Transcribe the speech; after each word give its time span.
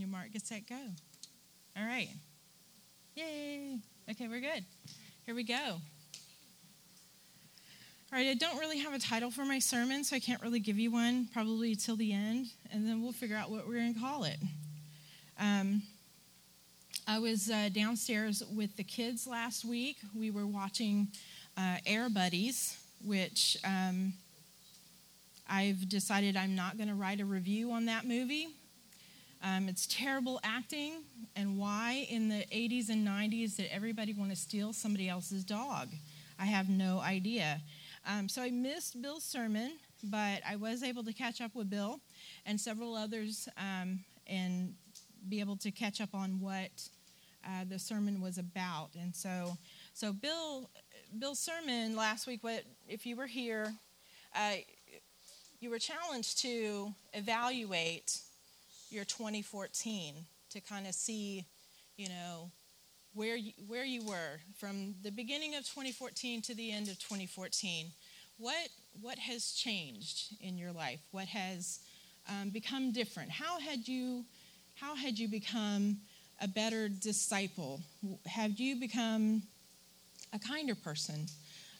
Your 0.00 0.08
mark, 0.08 0.32
get 0.32 0.46
set, 0.46 0.66
go. 0.66 0.78
All 1.76 1.84
right. 1.84 2.08
Yay. 3.16 3.76
Okay, 4.10 4.28
we're 4.28 4.40
good. 4.40 4.64
Here 5.26 5.34
we 5.34 5.44
go. 5.44 5.54
All 5.54 5.78
right, 8.12 8.28
I 8.28 8.34
don't 8.34 8.58
really 8.58 8.78
have 8.78 8.94
a 8.94 8.98
title 8.98 9.30
for 9.30 9.44
my 9.44 9.58
sermon, 9.58 10.02
so 10.02 10.16
I 10.16 10.18
can't 10.18 10.40
really 10.40 10.58
give 10.58 10.78
you 10.78 10.90
one 10.90 11.28
probably 11.34 11.74
till 11.74 11.96
the 11.96 12.14
end, 12.14 12.46
and 12.72 12.88
then 12.88 13.02
we'll 13.02 13.12
figure 13.12 13.36
out 13.36 13.50
what 13.50 13.68
we're 13.68 13.74
going 13.74 13.92
to 13.92 14.00
call 14.00 14.24
it. 14.24 14.38
Um, 15.38 15.82
I 17.06 17.18
was 17.18 17.50
uh, 17.50 17.68
downstairs 17.70 18.42
with 18.50 18.74
the 18.76 18.84
kids 18.84 19.26
last 19.26 19.66
week. 19.66 19.98
We 20.16 20.30
were 20.30 20.46
watching 20.46 21.08
uh, 21.58 21.76
Air 21.84 22.08
Buddies, 22.08 22.78
which 23.04 23.58
um, 23.66 24.14
I've 25.46 25.90
decided 25.90 26.38
I'm 26.38 26.54
not 26.54 26.78
going 26.78 26.88
to 26.88 26.94
write 26.94 27.20
a 27.20 27.26
review 27.26 27.70
on 27.72 27.84
that 27.84 28.06
movie. 28.06 28.48
Um, 29.42 29.68
it's 29.68 29.86
terrible 29.86 30.38
acting, 30.44 31.02
and 31.34 31.56
why 31.56 32.06
in 32.10 32.28
the 32.28 32.44
80s 32.52 32.90
and 32.90 33.06
90s 33.06 33.56
did 33.56 33.70
everybody 33.70 34.12
want 34.12 34.30
to 34.30 34.36
steal 34.36 34.74
somebody 34.74 35.08
else's 35.08 35.44
dog? 35.44 35.88
I 36.38 36.44
have 36.44 36.68
no 36.68 37.00
idea. 37.00 37.60
Um, 38.06 38.28
so 38.28 38.42
I 38.42 38.50
missed 38.50 39.00
Bill's 39.00 39.24
sermon, 39.24 39.72
but 40.04 40.42
I 40.48 40.56
was 40.56 40.82
able 40.82 41.04
to 41.04 41.12
catch 41.12 41.40
up 41.40 41.54
with 41.54 41.70
Bill 41.70 42.00
and 42.44 42.60
several 42.60 42.94
others 42.94 43.48
um, 43.56 44.00
and 44.26 44.74
be 45.28 45.40
able 45.40 45.56
to 45.56 45.70
catch 45.70 46.00
up 46.02 46.14
on 46.14 46.40
what 46.40 46.70
uh, 47.44 47.64
the 47.68 47.78
sermon 47.78 48.20
was 48.20 48.36
about. 48.36 48.90
And 49.00 49.14
so, 49.14 49.56
so 49.94 50.12
Bill, 50.12 50.68
Bill's 51.18 51.38
sermon 51.38 51.96
last 51.96 52.26
week. 52.26 52.44
What 52.44 52.64
if 52.88 53.06
you 53.06 53.16
were 53.16 53.26
here? 53.26 53.72
Uh, 54.34 54.56
you 55.60 55.70
were 55.70 55.78
challenged 55.78 56.40
to 56.42 56.94
evaluate 57.12 58.18
your 58.90 59.04
2014 59.04 60.14
to 60.50 60.60
kind 60.60 60.86
of 60.86 60.94
see, 60.94 61.46
you 61.96 62.08
know, 62.08 62.50
where 63.14 63.36
you, 63.36 63.52
where 63.66 63.84
you 63.84 64.04
were 64.04 64.40
from 64.56 64.94
the 65.02 65.10
beginning 65.10 65.54
of 65.54 65.64
2014 65.64 66.42
to 66.42 66.54
the 66.54 66.70
end 66.70 66.88
of 66.88 66.98
2014. 66.98 67.86
What 68.38 68.68
what 69.00 69.18
has 69.18 69.52
changed 69.52 70.34
in 70.40 70.56
your 70.56 70.72
life? 70.72 71.00
What 71.10 71.26
has 71.28 71.80
um, 72.28 72.50
become 72.50 72.92
different? 72.92 73.30
How 73.30 73.60
had 73.60 73.86
you 73.86 74.24
how 74.74 74.94
had 74.94 75.18
you 75.18 75.28
become 75.28 75.98
a 76.40 76.48
better 76.48 76.88
disciple? 76.88 77.80
Have 78.26 78.58
you 78.58 78.76
become 78.76 79.42
a 80.32 80.38
kinder 80.38 80.74
person? 80.74 81.26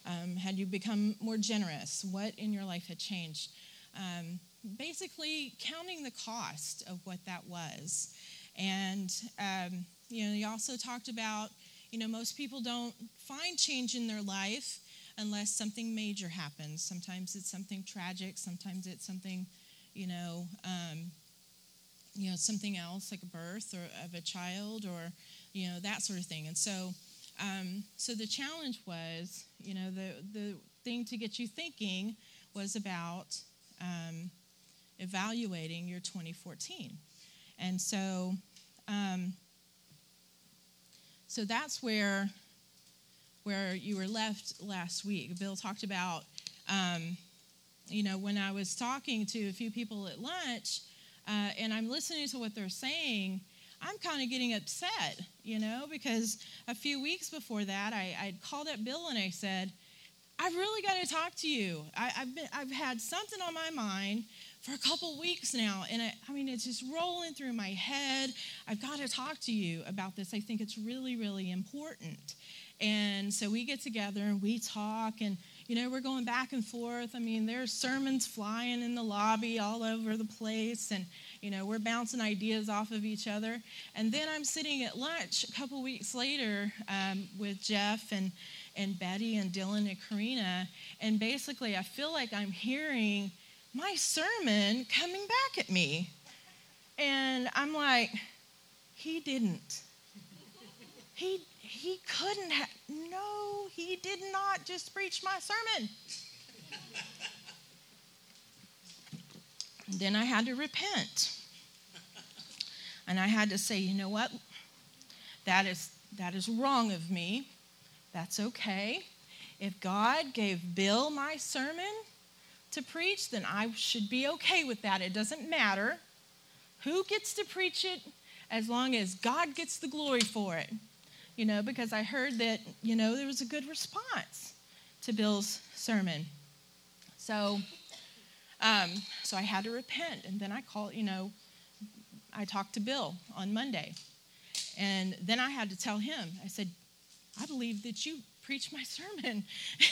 Um, 0.05 0.35
had 0.35 0.55
you 0.55 0.65
become 0.65 1.15
more 1.19 1.37
generous? 1.37 2.05
What 2.11 2.33
in 2.37 2.53
your 2.53 2.63
life 2.63 2.87
had 2.87 2.99
changed? 2.99 3.51
Um, 3.95 4.39
basically, 4.77 5.53
counting 5.59 6.03
the 6.03 6.11
cost 6.11 6.83
of 6.89 6.99
what 7.05 7.23
that 7.25 7.45
was. 7.47 8.13
And, 8.57 9.11
um, 9.39 9.85
you 10.09 10.25
know, 10.27 10.33
he 10.33 10.43
also 10.43 10.77
talked 10.77 11.07
about, 11.07 11.49
you 11.91 11.99
know, 11.99 12.07
most 12.07 12.37
people 12.37 12.61
don't 12.61 12.93
find 13.17 13.57
change 13.57 13.95
in 13.95 14.07
their 14.07 14.21
life 14.21 14.79
unless 15.17 15.49
something 15.49 15.93
major 15.95 16.29
happens. 16.29 16.81
Sometimes 16.81 17.35
it's 17.35 17.49
something 17.49 17.83
tragic, 17.85 18.37
sometimes 18.37 18.87
it's 18.87 19.05
something, 19.05 19.45
you 19.93 20.07
know, 20.07 20.45
um, 20.63 21.11
you 22.13 22.29
know, 22.29 22.35
something 22.35 22.77
else 22.77 23.11
like 23.11 23.23
a 23.23 23.25
birth 23.25 23.73
or 23.73 24.05
of 24.05 24.13
a 24.13 24.21
child 24.21 24.85
or, 24.85 25.11
you 25.53 25.67
know, 25.69 25.79
that 25.79 26.01
sort 26.01 26.19
of 26.19 26.25
thing. 26.25 26.47
And 26.47 26.57
so, 26.57 26.93
um, 27.39 27.83
so 27.97 28.13
the 28.13 28.27
challenge 28.27 28.81
was, 28.85 29.45
you 29.63 29.73
know, 29.73 29.89
the 29.91 30.13
the 30.33 30.55
thing 30.83 31.05
to 31.05 31.17
get 31.17 31.39
you 31.39 31.47
thinking 31.47 32.15
was 32.53 32.75
about 32.75 33.37
um, 33.81 34.29
evaluating 34.99 35.87
your 35.87 35.99
2014, 35.99 36.97
and 37.59 37.79
so, 37.79 38.33
um, 38.87 39.33
so 41.27 41.45
that's 41.45 41.81
where 41.81 42.29
where 43.43 43.73
you 43.73 43.97
were 43.97 44.07
left 44.07 44.61
last 44.61 45.05
week. 45.05 45.37
Bill 45.39 45.55
talked 45.55 45.83
about, 45.83 46.23
um, 46.69 47.17
you 47.87 48.03
know, 48.03 48.17
when 48.17 48.37
I 48.37 48.51
was 48.51 48.75
talking 48.75 49.25
to 49.27 49.49
a 49.49 49.51
few 49.51 49.71
people 49.71 50.07
at 50.07 50.19
lunch 50.19 50.81
uh, 51.27 51.49
and 51.59 51.73
I'm 51.73 51.89
listening 51.89 52.27
to 52.29 52.39
what 52.39 52.53
they're 52.53 52.69
saying, 52.69 53.41
I'm 53.81 53.97
kind 53.97 54.21
of 54.21 54.29
getting 54.29 54.53
upset, 54.53 55.19
you 55.43 55.59
know, 55.59 55.85
because 55.91 56.37
a 56.67 56.75
few 56.75 57.01
weeks 57.01 57.29
before 57.29 57.65
that, 57.65 57.93
I, 57.93 58.15
I'd 58.21 58.41
called 58.43 58.67
up 58.67 58.83
Bill 58.83 59.07
and 59.09 59.17
I 59.17 59.29
said, 59.29 59.71
I've 60.37 60.55
really 60.55 60.81
got 60.81 61.01
to 61.01 61.07
talk 61.07 61.35
to 61.37 61.47
you. 61.47 61.83
I, 61.97 62.09
have 62.09 62.35
been, 62.35 62.47
I've 62.53 62.71
had 62.71 63.01
something 63.01 63.39
on 63.41 63.53
my 63.53 63.69
mind 63.71 64.25
for 64.61 64.73
a 64.73 64.77
couple 64.77 65.19
weeks 65.19 65.55
now, 65.55 65.85
and 65.91 66.03
I, 66.03 66.13
I 66.29 66.33
mean, 66.33 66.47
it's 66.47 66.65
just 66.65 66.83
rolling 66.93 67.33
through 67.33 67.53
my 67.53 67.69
head. 67.69 68.31
I've 68.67 68.79
got 68.79 68.99
to 68.99 69.07
talk 69.07 69.39
to 69.41 69.51
you 69.51 69.81
about 69.87 70.15
this. 70.15 70.35
I 70.35 70.39
think 70.39 70.61
it's 70.61 70.77
really, 70.77 71.15
really 71.15 71.49
important. 71.49 72.35
And 72.79 73.33
so 73.33 73.49
we 73.49 73.65
get 73.65 73.81
together 73.81 74.21
and 74.21 74.41
we 74.41 74.59
talk, 74.59 75.21
and 75.21 75.37
you 75.67 75.75
know, 75.75 75.89
we're 75.89 76.01
going 76.01 76.25
back 76.25 76.53
and 76.53 76.63
forth. 76.63 77.15
I 77.15 77.19
mean, 77.19 77.47
there's 77.47 77.71
sermons 77.71 78.27
flying 78.27 78.83
in 78.83 78.93
the 78.93 79.01
lobby 79.03 79.57
all 79.57 79.83
over 79.83 80.15
the 80.15 80.25
place, 80.25 80.91
and, 80.91 81.05
you 81.41 81.49
know, 81.49 81.65
we're 81.65 81.79
bouncing 81.79 82.21
ideas 82.21 82.69
off 82.69 82.91
of 82.91 83.03
each 83.03 83.27
other. 83.27 83.59
And 83.95 84.11
then 84.11 84.27
I'm 84.29 84.43
sitting 84.43 84.83
at 84.83 84.95
lunch 84.95 85.43
a 85.43 85.51
couple 85.53 85.81
weeks 85.81 86.13
later 86.13 86.71
um, 86.87 87.27
with 87.39 87.61
Jeff 87.61 88.11
and, 88.11 88.31
and 88.75 88.97
Betty 88.99 89.37
and 89.37 89.51
Dylan 89.51 89.89
and 89.89 89.97
Karina, 90.07 90.67
and 90.99 91.19
basically 91.19 91.75
I 91.75 91.81
feel 91.81 92.11
like 92.11 92.31
I'm 92.31 92.51
hearing 92.51 93.31
my 93.73 93.93
sermon 93.95 94.85
coming 94.85 95.25
back 95.27 95.57
at 95.57 95.69
me. 95.69 96.09
And 96.97 97.49
I'm 97.53 97.73
like, 97.73 98.11
he 98.93 99.19
didn't. 99.19 99.81
He 101.13 101.41
he 101.71 102.01
couldn't 102.05 102.51
have, 102.51 102.67
no, 102.89 103.67
he 103.71 103.95
did 103.95 104.19
not 104.33 104.65
just 104.65 104.93
preach 104.93 105.23
my 105.23 105.39
sermon. 105.39 105.89
then 109.87 110.17
I 110.17 110.25
had 110.25 110.45
to 110.47 110.53
repent. 110.53 111.37
And 113.07 113.17
I 113.19 113.27
had 113.27 113.49
to 113.51 113.57
say, 113.57 113.77
you 113.77 113.93
know 113.95 114.09
what? 114.09 114.31
That 115.45 115.65
is, 115.65 115.91
that 116.17 116.35
is 116.35 116.49
wrong 116.49 116.91
of 116.91 117.09
me. 117.09 117.47
That's 118.13 118.37
okay. 118.39 119.05
If 119.57 119.79
God 119.79 120.33
gave 120.33 120.75
Bill 120.75 121.09
my 121.09 121.37
sermon 121.37 121.93
to 122.71 122.81
preach, 122.81 123.29
then 123.29 123.45
I 123.45 123.71
should 123.75 124.09
be 124.09 124.27
okay 124.27 124.63
with 124.63 124.81
that. 124.81 125.01
It 125.01 125.13
doesn't 125.13 125.49
matter 125.49 125.97
who 126.83 127.03
gets 127.03 127.33
to 127.35 127.45
preach 127.45 127.85
it 127.85 128.01
as 128.49 128.67
long 128.67 128.95
as 128.95 129.15
God 129.15 129.55
gets 129.55 129.77
the 129.77 129.87
glory 129.87 130.21
for 130.21 130.55
it 130.57 130.69
you 131.35 131.45
know, 131.45 131.61
because 131.61 131.93
I 131.93 132.03
heard 132.03 132.37
that, 132.39 132.59
you 132.81 132.95
know, 132.95 133.15
there 133.15 133.25
was 133.25 133.41
a 133.41 133.45
good 133.45 133.67
response 133.67 134.53
to 135.01 135.13
Bill's 135.13 135.59
sermon. 135.75 136.25
So, 137.17 137.59
um, 138.61 138.91
so 139.23 139.37
I 139.37 139.41
had 139.41 139.63
to 139.63 139.71
repent. 139.71 140.25
And 140.25 140.39
then 140.39 140.51
I 140.51 140.61
called, 140.61 140.93
you 140.93 141.03
know, 141.03 141.31
I 142.31 142.45
talked 142.45 142.73
to 142.73 142.79
Bill 142.79 143.15
on 143.35 143.53
Monday. 143.53 143.93
And 144.77 145.17
then 145.21 145.39
I 145.39 145.49
had 145.49 145.69
to 145.69 145.77
tell 145.77 145.97
him, 145.97 146.29
I 146.43 146.47
said, 146.47 146.69
I 147.41 147.45
believe 147.45 147.83
that 147.83 148.05
you 148.05 148.19
preached 148.43 148.71
my 148.71 148.83
sermon. 149.23 149.43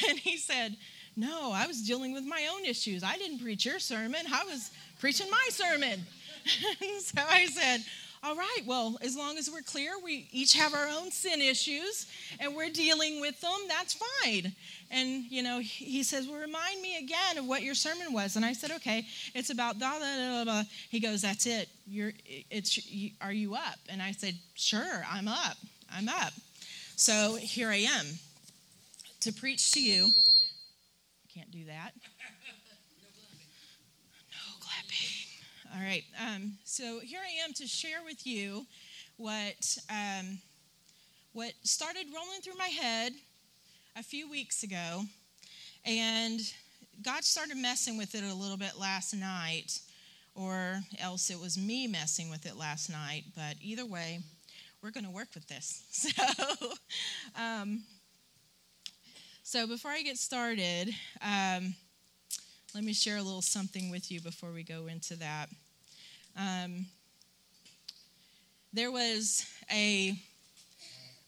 And 0.07 0.19
he 0.19 0.37
said, 0.37 0.75
No, 1.15 1.51
I 1.51 1.67
was 1.67 1.81
dealing 1.81 2.13
with 2.13 2.23
my 2.23 2.47
own 2.53 2.65
issues. 2.65 3.03
I 3.03 3.17
didn't 3.17 3.39
preach 3.39 3.65
your 3.65 3.79
sermon, 3.79 4.21
I 4.31 4.43
was 4.45 4.71
preaching 4.99 5.29
my 5.29 5.47
sermon. 5.49 6.01
so 6.99 7.21
I 7.29 7.45
said, 7.47 7.83
all 8.21 8.35
right, 8.35 8.59
well, 8.65 8.97
as 9.01 9.15
long 9.15 9.37
as 9.37 9.49
we're 9.49 9.61
clear, 9.61 9.93
we 10.03 10.27
each 10.31 10.53
have 10.53 10.73
our 10.73 10.87
own 10.87 11.09
sin 11.09 11.41
issues 11.41 12.05
and 12.39 12.53
we're 12.53 12.69
dealing 12.69 13.21
with 13.21 13.39
them, 13.39 13.57
that's 13.69 13.93
fine. 13.93 14.53
And, 14.91 15.23
you 15.29 15.41
know, 15.41 15.59
he 15.59 16.03
says, 16.03 16.27
Well, 16.27 16.39
remind 16.39 16.81
me 16.81 16.97
again 16.97 17.37
of 17.37 17.47
what 17.47 17.61
your 17.61 17.75
sermon 17.75 18.11
was. 18.11 18.35
And 18.35 18.43
I 18.43 18.53
said, 18.53 18.71
Okay, 18.71 19.05
it's 19.33 19.51
about 19.51 19.79
da 19.79 19.99
da 19.99 20.17
da 20.17 20.43
da. 20.43 20.63
He 20.89 20.99
goes, 20.99 21.21
That's 21.21 21.45
it. 21.45 21.69
You're, 21.87 22.11
it's, 22.49 22.79
are 23.21 23.31
you 23.31 23.55
up? 23.55 23.79
And 23.87 24.01
I 24.01 24.11
said, 24.11 24.35
Sure, 24.55 25.05
I'm 25.09 25.27
up. 25.27 25.57
I'm 25.91 26.09
up. 26.09 26.33
So 26.95 27.37
here 27.39 27.69
I 27.69 27.87
am 27.87 28.05
to 29.21 29.31
preach 29.31 29.71
to 29.73 29.81
you. 29.81 30.09
Can't 31.39 31.51
do 31.51 31.63
that. 31.67 31.91
No 34.29 34.59
clapping. 34.59 35.73
All 35.73 35.81
right. 35.81 36.03
Um, 36.21 36.57
so 36.65 36.99
here 36.99 37.21
I 37.25 37.45
am 37.45 37.53
to 37.53 37.65
share 37.65 37.99
with 38.03 38.27
you 38.27 38.65
what 39.15 39.77
um, 39.89 40.39
what 41.31 41.53
started 41.63 42.07
rolling 42.13 42.41
through 42.41 42.57
my 42.57 42.67
head 42.67 43.13
a 43.95 44.03
few 44.03 44.29
weeks 44.29 44.63
ago, 44.63 45.03
and 45.85 46.41
God 47.01 47.23
started 47.23 47.55
messing 47.55 47.97
with 47.97 48.15
it 48.15 48.23
a 48.25 48.33
little 48.33 48.57
bit 48.57 48.77
last 48.77 49.13
night, 49.13 49.79
or 50.35 50.81
else 50.99 51.29
it 51.29 51.39
was 51.39 51.57
me 51.57 51.87
messing 51.87 52.29
with 52.29 52.45
it 52.45 52.57
last 52.57 52.89
night. 52.89 53.23
But 53.33 53.55
either 53.61 53.85
way, 53.85 54.19
we're 54.83 54.91
going 54.91 55.05
to 55.05 55.09
work 55.09 55.29
with 55.33 55.47
this. 55.47 55.83
So. 55.93 56.73
Um, 57.41 57.83
so 59.51 59.65
before 59.65 59.89
I 59.89 60.03
get 60.03 60.19
started, 60.19 60.93
um, 61.23 61.73
let 62.75 62.83
me 62.83 62.93
share 62.93 63.17
a 63.17 63.21
little 63.23 63.41
something 63.41 63.89
with 63.89 64.11
you 64.11 64.21
before 64.21 64.51
we 64.51 64.61
go 64.61 64.85
into 64.85 65.15
that. 65.15 65.47
Um, 66.37 66.85
there 68.73 68.91
was 68.91 69.47
a 69.71 70.13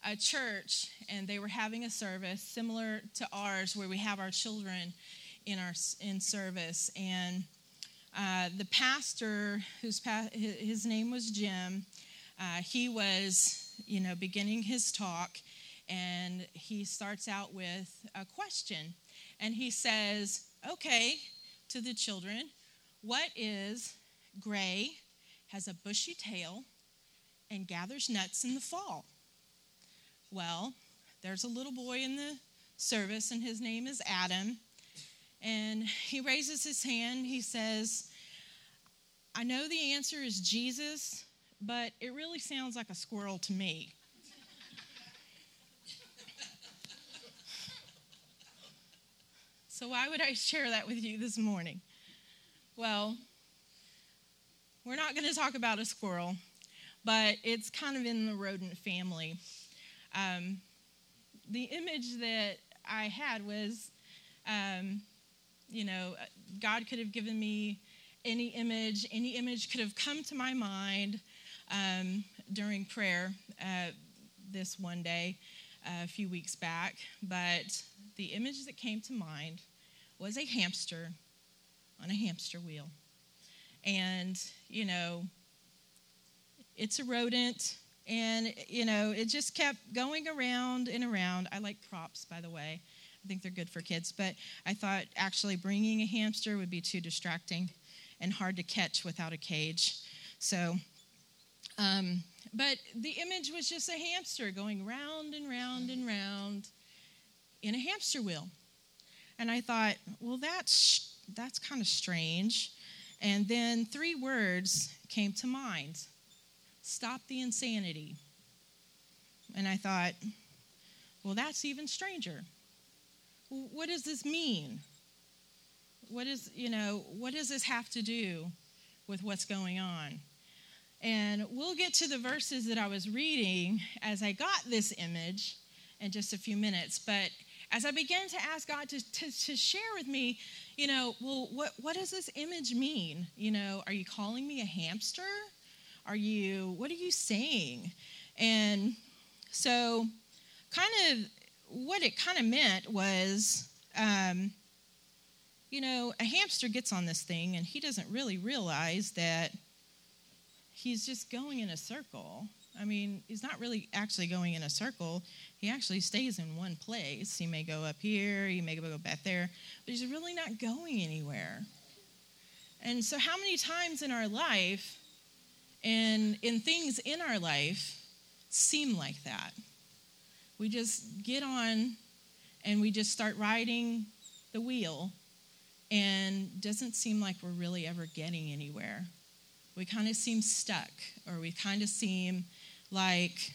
a 0.07 0.15
church 0.15 0.91
and 1.09 1.27
they 1.27 1.39
were 1.39 1.47
having 1.47 1.83
a 1.83 1.89
service 1.89 2.43
similar 2.43 3.01
to 3.15 3.27
ours 3.33 3.75
where 3.75 3.89
we 3.89 3.97
have 3.97 4.19
our 4.19 4.29
children 4.29 4.93
in 5.47 5.57
our 5.57 5.73
in 5.99 6.19
service 6.19 6.91
and 6.95 7.43
uh, 8.15 8.49
the 8.55 8.65
pastor 8.65 9.63
whose 9.81 9.99
his 10.31 10.85
name 10.85 11.09
was 11.09 11.31
jim 11.31 11.85
uh, 12.39 12.61
he 12.63 12.87
was 12.87 13.73
you 13.87 13.99
know 13.99 14.13
beginning 14.13 14.61
his 14.61 14.91
talk 14.91 15.39
and 15.91 16.47
he 16.53 16.85
starts 16.85 17.27
out 17.27 17.53
with 17.53 17.93
a 18.15 18.25
question 18.25 18.93
and 19.39 19.53
he 19.53 19.69
says 19.69 20.45
okay 20.71 21.15
to 21.67 21.81
the 21.81 21.93
children 21.93 22.49
what 23.01 23.29
is 23.35 23.95
gray 24.39 24.91
has 25.47 25.67
a 25.67 25.73
bushy 25.73 26.15
tail 26.15 26.63
and 27.49 27.67
gathers 27.67 28.09
nuts 28.09 28.43
in 28.43 28.55
the 28.55 28.61
fall 28.61 29.05
well, 30.31 30.73
there's 31.21 31.43
a 31.43 31.49
little 31.49 31.73
boy 31.73 31.97
in 31.97 32.15
the 32.15 32.37
service, 32.77 33.31
and 33.31 33.43
his 33.43 33.59
name 33.59 33.85
is 33.85 34.01
Adam. 34.05 34.57
And 35.41 35.83
he 35.83 36.21
raises 36.21 36.63
his 36.63 36.81
hand. 36.81 37.25
He 37.25 37.41
says, 37.41 38.07
I 39.35 39.43
know 39.43 39.67
the 39.67 39.91
answer 39.91 40.17
is 40.17 40.39
Jesus, 40.39 41.25
but 41.61 41.91
it 41.99 42.13
really 42.13 42.39
sounds 42.39 42.77
like 42.77 42.89
a 42.89 42.95
squirrel 42.95 43.39
to 43.39 43.53
me. 43.53 43.93
So, 49.81 49.87
why 49.87 50.07
would 50.07 50.21
I 50.21 50.33
share 50.33 50.69
that 50.69 50.87
with 50.87 51.03
you 51.03 51.17
this 51.17 51.39
morning? 51.39 51.81
Well, 52.77 53.17
we're 54.85 54.95
not 54.95 55.15
going 55.15 55.27
to 55.27 55.33
talk 55.33 55.55
about 55.55 55.79
a 55.79 55.85
squirrel, 55.85 56.35
but 57.03 57.37
it's 57.43 57.71
kind 57.71 57.97
of 57.97 58.05
in 58.05 58.27
the 58.27 58.35
rodent 58.35 58.77
family. 58.77 59.39
Um, 60.13 60.61
the 61.49 61.63
image 61.63 62.19
that 62.19 62.57
I 62.87 63.05
had 63.05 63.43
was, 63.43 63.89
um, 64.47 65.01
you 65.67 65.83
know, 65.83 66.13
God 66.61 66.87
could 66.87 66.99
have 66.99 67.11
given 67.11 67.39
me 67.39 67.79
any 68.23 68.49
image, 68.49 69.07
any 69.11 69.35
image 69.35 69.71
could 69.71 69.79
have 69.79 69.95
come 69.95 70.23
to 70.25 70.35
my 70.35 70.53
mind 70.53 71.19
um, 71.71 72.23
during 72.53 72.85
prayer 72.85 73.33
uh, 73.59 73.93
this 74.51 74.77
one 74.79 75.01
day 75.01 75.39
uh, 75.87 76.03
a 76.03 76.07
few 76.07 76.29
weeks 76.29 76.55
back. 76.55 76.97
But 77.23 77.81
the 78.15 78.25
image 78.25 78.67
that 78.67 78.77
came 78.77 79.01
to 79.01 79.13
mind 79.13 79.61
was 80.21 80.37
a 80.37 80.45
hamster 80.45 81.09
on 82.01 82.11
a 82.11 82.15
hamster 82.15 82.59
wheel. 82.59 82.87
And, 83.83 84.39
you 84.67 84.85
know, 84.85 85.23
it's 86.77 86.99
a 86.99 87.03
rodent. 87.03 87.77
And, 88.07 88.53
you 88.67 88.85
know, 88.85 89.13
it 89.15 89.25
just 89.25 89.55
kept 89.55 89.79
going 89.93 90.27
around 90.27 90.89
and 90.89 91.03
around. 91.03 91.47
I 91.51 91.57
like 91.57 91.77
props, 91.89 92.25
by 92.25 92.39
the 92.39 92.49
way. 92.49 92.81
I 93.23 93.27
think 93.27 93.41
they're 93.41 93.51
good 93.51 93.69
for 93.69 93.81
kids. 93.81 94.11
But 94.11 94.35
I 94.65 94.75
thought 94.75 95.05
actually 95.15 95.55
bringing 95.55 96.01
a 96.01 96.05
hamster 96.05 96.57
would 96.57 96.69
be 96.69 96.81
too 96.81 97.01
distracting 97.01 97.69
and 98.19 98.31
hard 98.31 98.55
to 98.57 98.63
catch 98.63 99.03
without 99.03 99.33
a 99.33 99.37
cage. 99.37 99.97
So, 100.37 100.75
um, 101.79 102.23
but 102.53 102.77
the 102.95 103.11
image 103.11 103.51
was 103.51 103.67
just 103.67 103.89
a 103.89 103.97
hamster 103.97 104.51
going 104.51 104.85
round 104.85 105.33
and 105.33 105.49
round 105.49 105.89
and 105.89 106.05
round 106.05 106.67
in 107.63 107.73
a 107.73 107.79
hamster 107.79 108.21
wheel. 108.21 108.47
And 109.41 109.49
I 109.49 109.59
thought, 109.59 109.95
well, 110.19 110.37
that's, 110.37 111.15
that's 111.33 111.57
kind 111.57 111.81
of 111.81 111.87
strange. 111.87 112.73
And 113.23 113.47
then 113.47 113.87
three 113.87 114.13
words 114.13 114.93
came 115.09 115.33
to 115.33 115.47
mind 115.47 115.97
Stop 116.83 117.21
the 117.27 117.41
insanity. 117.41 118.15
And 119.55 119.67
I 119.67 119.77
thought, 119.77 120.13
well, 121.23 121.33
that's 121.33 121.65
even 121.65 121.87
stranger. 121.87 122.43
What 123.49 123.89
does 123.89 124.03
this 124.03 124.25
mean? 124.25 124.79
What 126.09 126.27
is, 126.27 126.51
you 126.53 126.69
know, 126.69 127.03
what 127.07 127.33
does 127.33 127.49
this 127.49 127.63
have 127.63 127.89
to 127.89 128.03
do 128.03 128.45
with 129.07 129.23
what's 129.23 129.45
going 129.45 129.79
on? 129.79 130.19
And 131.01 131.47
we'll 131.49 131.75
get 131.75 131.95
to 131.95 132.07
the 132.07 132.19
verses 132.19 132.67
that 132.67 132.77
I 132.77 132.87
was 132.87 133.09
reading 133.09 133.79
as 134.03 134.21
I 134.21 134.33
got 134.33 134.61
this 134.67 134.93
image 134.99 135.57
in 135.99 136.11
just 136.11 136.31
a 136.31 136.37
few 136.37 136.57
minutes. 136.57 136.99
But 136.99 137.31
as 137.71 137.85
I 137.85 137.91
began 137.91 138.27
to 138.27 138.37
ask 138.53 138.67
God 138.67 138.89
to, 138.89 139.11
to, 139.13 139.45
to, 139.45 139.55
share 139.55 139.81
with 139.95 140.07
me, 140.07 140.39
you 140.75 140.87
know, 140.87 141.15
well, 141.21 141.47
what, 141.53 141.71
what 141.79 141.95
does 141.95 142.11
this 142.11 142.29
image 142.35 142.73
mean? 142.73 143.27
You 143.35 143.51
know, 143.51 143.81
are 143.87 143.93
you 143.93 144.03
calling 144.03 144.45
me 144.45 144.61
a 144.61 144.65
hamster? 144.65 145.21
Are 146.05 146.15
you, 146.15 146.75
what 146.77 146.91
are 146.91 146.95
you 146.95 147.11
saying? 147.11 147.91
And 148.37 148.95
so, 149.51 150.05
kind 150.71 150.89
of, 151.11 151.17
what 151.67 152.03
it 152.03 152.17
kind 152.17 152.37
of 152.37 152.45
meant 152.45 152.91
was, 152.91 153.69
um, 153.97 154.51
you 155.69 155.79
know, 155.79 156.13
a 156.19 156.25
hamster 156.25 156.67
gets 156.67 156.91
on 156.91 157.05
this 157.05 157.21
thing 157.21 157.55
and 157.55 157.65
he 157.65 157.79
doesn't 157.79 158.11
really 158.11 158.37
realize 158.37 159.11
that 159.11 159.51
he's 160.71 161.05
just 161.05 161.31
going 161.31 161.59
in 161.59 161.69
a 161.69 161.77
circle. 161.77 162.47
I 162.79 162.85
mean, 162.85 163.23
he's 163.27 163.43
not 163.43 163.59
really 163.59 163.87
actually 163.93 164.27
going 164.27 164.53
in 164.53 164.63
a 164.63 164.69
circle. 164.69 165.23
He 165.61 165.69
actually 165.69 166.01
stays 166.01 166.39
in 166.39 166.57
one 166.57 166.75
place. 166.75 167.37
He 167.37 167.45
may 167.45 167.63
go 167.63 167.83
up 167.83 167.95
here, 167.99 168.47
he 168.47 168.61
may 168.61 168.75
go 168.75 168.97
back 168.97 169.23
there, 169.23 169.49
but 169.85 169.91
he's 169.91 170.05
really 170.05 170.33
not 170.33 170.59
going 170.59 171.01
anywhere. 171.01 171.61
And 172.83 173.03
so, 173.03 173.17
how 173.17 173.37
many 173.37 173.57
times 173.57 174.01
in 174.01 174.11
our 174.11 174.27
life 174.27 174.97
and 175.83 176.37
in 176.41 176.59
things 176.59 176.99
in 176.99 177.21
our 177.21 177.39
life 177.39 178.01
seem 178.49 178.97
like 178.97 179.21
that. 179.23 179.51
We 180.59 180.69
just 180.69 181.23
get 181.23 181.41
on 181.43 181.95
and 182.63 182.81
we 182.81 182.91
just 182.91 183.11
start 183.11 183.37
riding 183.37 184.05
the 184.53 184.61
wheel 184.61 185.11
and 185.89 186.61
doesn't 186.61 186.95
seem 186.95 187.19
like 187.19 187.37
we're 187.41 187.49
really 187.49 187.87
ever 187.87 188.05
getting 188.13 188.51
anywhere. 188.51 189.05
We 189.75 189.85
kind 189.85 190.07
of 190.07 190.15
seem 190.15 190.41
stuck 190.41 190.91
or 191.27 191.39
we 191.39 191.51
kind 191.51 191.81
of 191.81 191.89
seem 191.89 192.45
like 192.91 193.53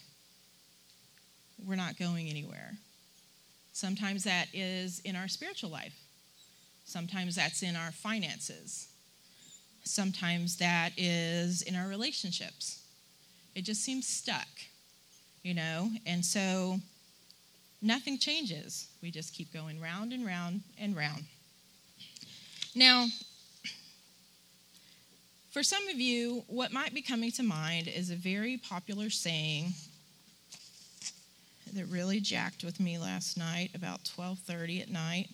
we're 1.64 1.76
not 1.76 1.98
going 1.98 2.28
anywhere. 2.28 2.72
Sometimes 3.72 4.24
that 4.24 4.46
is 4.52 5.00
in 5.00 5.16
our 5.16 5.28
spiritual 5.28 5.70
life. 5.70 5.94
Sometimes 6.84 7.36
that's 7.36 7.62
in 7.62 7.76
our 7.76 7.92
finances. 7.92 8.88
Sometimes 9.84 10.56
that 10.56 10.92
is 10.96 11.62
in 11.62 11.76
our 11.76 11.88
relationships. 11.88 12.82
It 13.54 13.62
just 13.62 13.82
seems 13.82 14.06
stuck, 14.06 14.48
you 15.42 15.54
know? 15.54 15.90
And 16.06 16.24
so 16.24 16.78
nothing 17.82 18.18
changes. 18.18 18.88
We 19.02 19.10
just 19.10 19.34
keep 19.34 19.52
going 19.52 19.80
round 19.80 20.12
and 20.12 20.24
round 20.26 20.62
and 20.78 20.96
round. 20.96 21.24
Now, 22.74 23.06
for 25.50 25.62
some 25.62 25.88
of 25.88 25.98
you, 25.98 26.44
what 26.48 26.72
might 26.72 26.92
be 26.92 27.00
coming 27.00 27.32
to 27.32 27.42
mind 27.42 27.88
is 27.88 28.10
a 28.10 28.16
very 28.16 28.58
popular 28.58 29.08
saying 29.08 29.72
that 31.74 31.86
really 31.86 32.20
jacked 32.20 32.64
with 32.64 32.80
me 32.80 32.98
last 32.98 33.36
night 33.36 33.70
about 33.74 34.04
12:30 34.04 34.80
at 34.82 34.90
night. 34.90 35.28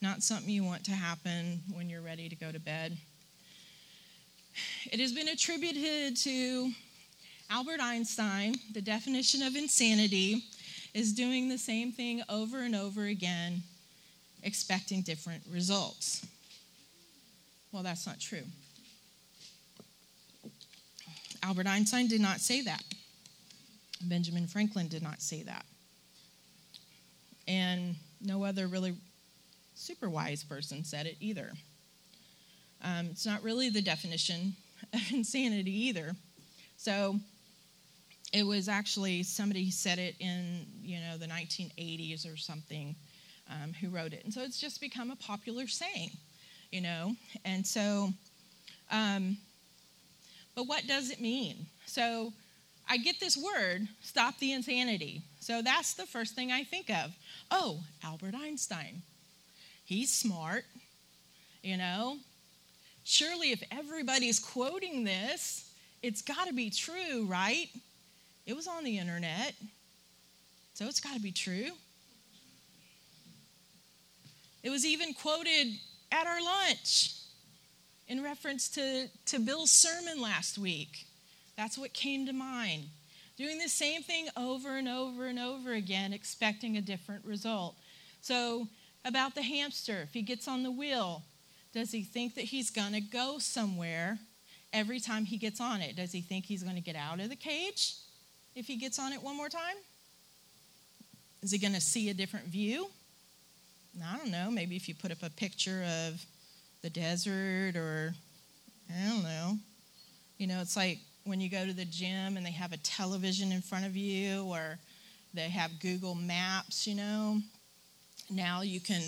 Not 0.00 0.22
something 0.22 0.50
you 0.50 0.64
want 0.64 0.84
to 0.84 0.92
happen 0.92 1.62
when 1.72 1.88
you're 1.88 2.02
ready 2.02 2.28
to 2.28 2.36
go 2.36 2.52
to 2.52 2.60
bed. 2.60 2.96
It 4.92 5.00
has 5.00 5.12
been 5.12 5.28
attributed 5.28 6.16
to 6.18 6.72
Albert 7.50 7.80
Einstein. 7.80 8.56
The 8.72 8.82
definition 8.82 9.42
of 9.42 9.56
insanity 9.56 10.44
is 10.92 11.12
doing 11.12 11.48
the 11.48 11.58
same 11.58 11.92
thing 11.92 12.22
over 12.28 12.60
and 12.60 12.74
over 12.74 13.04
again, 13.04 13.62
expecting 14.42 15.02
different 15.02 15.42
results. 15.50 16.26
Well, 17.72 17.82
that's 17.82 18.06
not 18.06 18.20
true. 18.20 18.44
Albert 21.42 21.66
Einstein 21.66 22.06
did 22.06 22.20
not 22.20 22.40
say 22.40 22.62
that. 22.62 22.82
Benjamin 24.08 24.46
Franklin 24.46 24.88
did 24.88 25.02
not 25.02 25.20
say 25.20 25.42
that. 25.42 25.64
And 27.46 27.96
no 28.20 28.44
other 28.44 28.66
really 28.66 28.94
super 29.74 30.08
wise 30.08 30.42
person 30.42 30.84
said 30.84 31.06
it 31.06 31.16
either. 31.20 31.52
Um, 32.82 33.08
it's 33.10 33.26
not 33.26 33.42
really 33.42 33.70
the 33.70 33.82
definition 33.82 34.54
of 34.92 35.00
insanity 35.12 35.86
either. 35.86 36.14
So 36.76 37.18
it 38.32 38.44
was 38.44 38.68
actually 38.68 39.22
somebody 39.22 39.70
said 39.70 39.98
it 39.98 40.16
in 40.18 40.66
you 40.82 40.98
know 41.00 41.16
the 41.16 41.26
1980s 41.26 42.30
or 42.30 42.36
something 42.36 42.94
um, 43.48 43.72
who 43.74 43.88
wrote 43.88 44.12
it, 44.12 44.24
and 44.24 44.34
so 44.34 44.42
it's 44.42 44.60
just 44.60 44.80
become 44.80 45.10
a 45.10 45.16
popular 45.16 45.66
saying, 45.66 46.10
you 46.72 46.80
know. 46.80 47.14
And 47.44 47.66
so, 47.66 48.10
um, 48.90 49.36
but 50.54 50.64
what 50.66 50.86
does 50.86 51.10
it 51.10 51.20
mean? 51.20 51.66
So 51.86 52.32
I 52.88 52.98
get 52.98 53.20
this 53.20 53.36
word, 53.36 53.88
stop 54.02 54.38
the 54.38 54.52
insanity. 54.52 55.22
So 55.40 55.62
that's 55.62 55.94
the 55.94 56.06
first 56.06 56.34
thing 56.34 56.52
I 56.52 56.64
think 56.64 56.90
of. 56.90 57.12
Oh, 57.50 57.80
Albert 58.02 58.34
Einstein. 58.34 59.02
He's 59.84 60.12
smart, 60.12 60.64
you 61.62 61.76
know, 61.76 62.18
Surely, 63.04 63.52
if 63.52 63.62
everybody's 63.70 64.38
quoting 64.40 65.04
this, 65.04 65.70
it's 66.02 66.22
got 66.22 66.48
to 66.48 66.54
be 66.54 66.70
true, 66.70 67.26
right? 67.26 67.68
It 68.46 68.56
was 68.56 68.66
on 68.66 68.82
the 68.82 68.98
internet, 68.98 69.54
so 70.72 70.86
it's 70.86 71.00
got 71.00 71.14
to 71.14 71.20
be 71.20 71.30
true. 71.30 71.68
It 74.62 74.70
was 74.70 74.86
even 74.86 75.12
quoted 75.12 75.74
at 76.10 76.26
our 76.26 76.42
lunch 76.42 77.12
in 78.08 78.22
reference 78.22 78.70
to, 78.70 79.08
to 79.26 79.38
Bill's 79.38 79.70
sermon 79.70 80.20
last 80.20 80.56
week. 80.56 81.06
That's 81.56 81.78
what 81.78 81.92
came 81.92 82.26
to 82.26 82.32
mind. 82.32 82.84
Doing 83.36 83.58
the 83.58 83.68
same 83.68 84.02
thing 84.02 84.28
over 84.36 84.76
and 84.76 84.88
over 84.88 85.26
and 85.26 85.38
over 85.38 85.72
again, 85.72 86.12
expecting 86.12 86.76
a 86.76 86.80
different 86.80 87.24
result. 87.24 87.76
So, 88.20 88.68
about 89.04 89.34
the 89.34 89.42
hamster, 89.42 90.00
if 90.02 90.14
he 90.14 90.22
gets 90.22 90.48
on 90.48 90.62
the 90.62 90.70
wheel, 90.70 91.22
does 91.72 91.90
he 91.90 92.02
think 92.02 92.36
that 92.36 92.44
he's 92.44 92.70
going 92.70 92.92
to 92.92 93.00
go 93.00 93.38
somewhere 93.38 94.18
every 94.72 95.00
time 95.00 95.24
he 95.24 95.36
gets 95.36 95.60
on 95.60 95.80
it? 95.80 95.96
Does 95.96 96.12
he 96.12 96.20
think 96.20 96.46
he's 96.46 96.62
going 96.62 96.76
to 96.76 96.80
get 96.80 96.96
out 96.96 97.20
of 97.20 97.28
the 97.28 97.36
cage 97.36 97.96
if 98.54 98.66
he 98.66 98.76
gets 98.76 98.98
on 98.98 99.12
it 99.12 99.22
one 99.22 99.36
more 99.36 99.48
time? 99.48 99.76
Is 101.42 101.50
he 101.50 101.58
going 101.58 101.74
to 101.74 101.80
see 101.80 102.08
a 102.08 102.14
different 102.14 102.46
view? 102.46 102.88
I 104.02 104.16
don't 104.16 104.30
know. 104.30 104.50
Maybe 104.50 104.76
if 104.76 104.88
you 104.88 104.94
put 104.94 105.12
up 105.12 105.22
a 105.22 105.30
picture 105.30 105.84
of 106.08 106.24
the 106.82 106.90
desert 106.90 107.76
or, 107.76 108.14
I 108.90 109.08
don't 109.08 109.22
know. 109.22 109.58
You 110.38 110.46
know, 110.46 110.60
it's 110.60 110.76
like 110.76 110.98
when 111.24 111.40
you 111.40 111.48
go 111.48 111.64
to 111.64 111.72
the 111.72 111.84
gym 111.86 112.36
and 112.36 112.44
they 112.44 112.52
have 112.52 112.72
a 112.72 112.76
television 112.78 113.50
in 113.50 113.62
front 113.62 113.86
of 113.86 113.96
you 113.96 114.44
or 114.44 114.78
they 115.32 115.48
have 115.48 115.80
Google 115.80 116.14
Maps, 116.14 116.86
you 116.86 116.94
know. 116.94 117.40
Now 118.30 118.62
you 118.62 118.80
can 118.80 119.02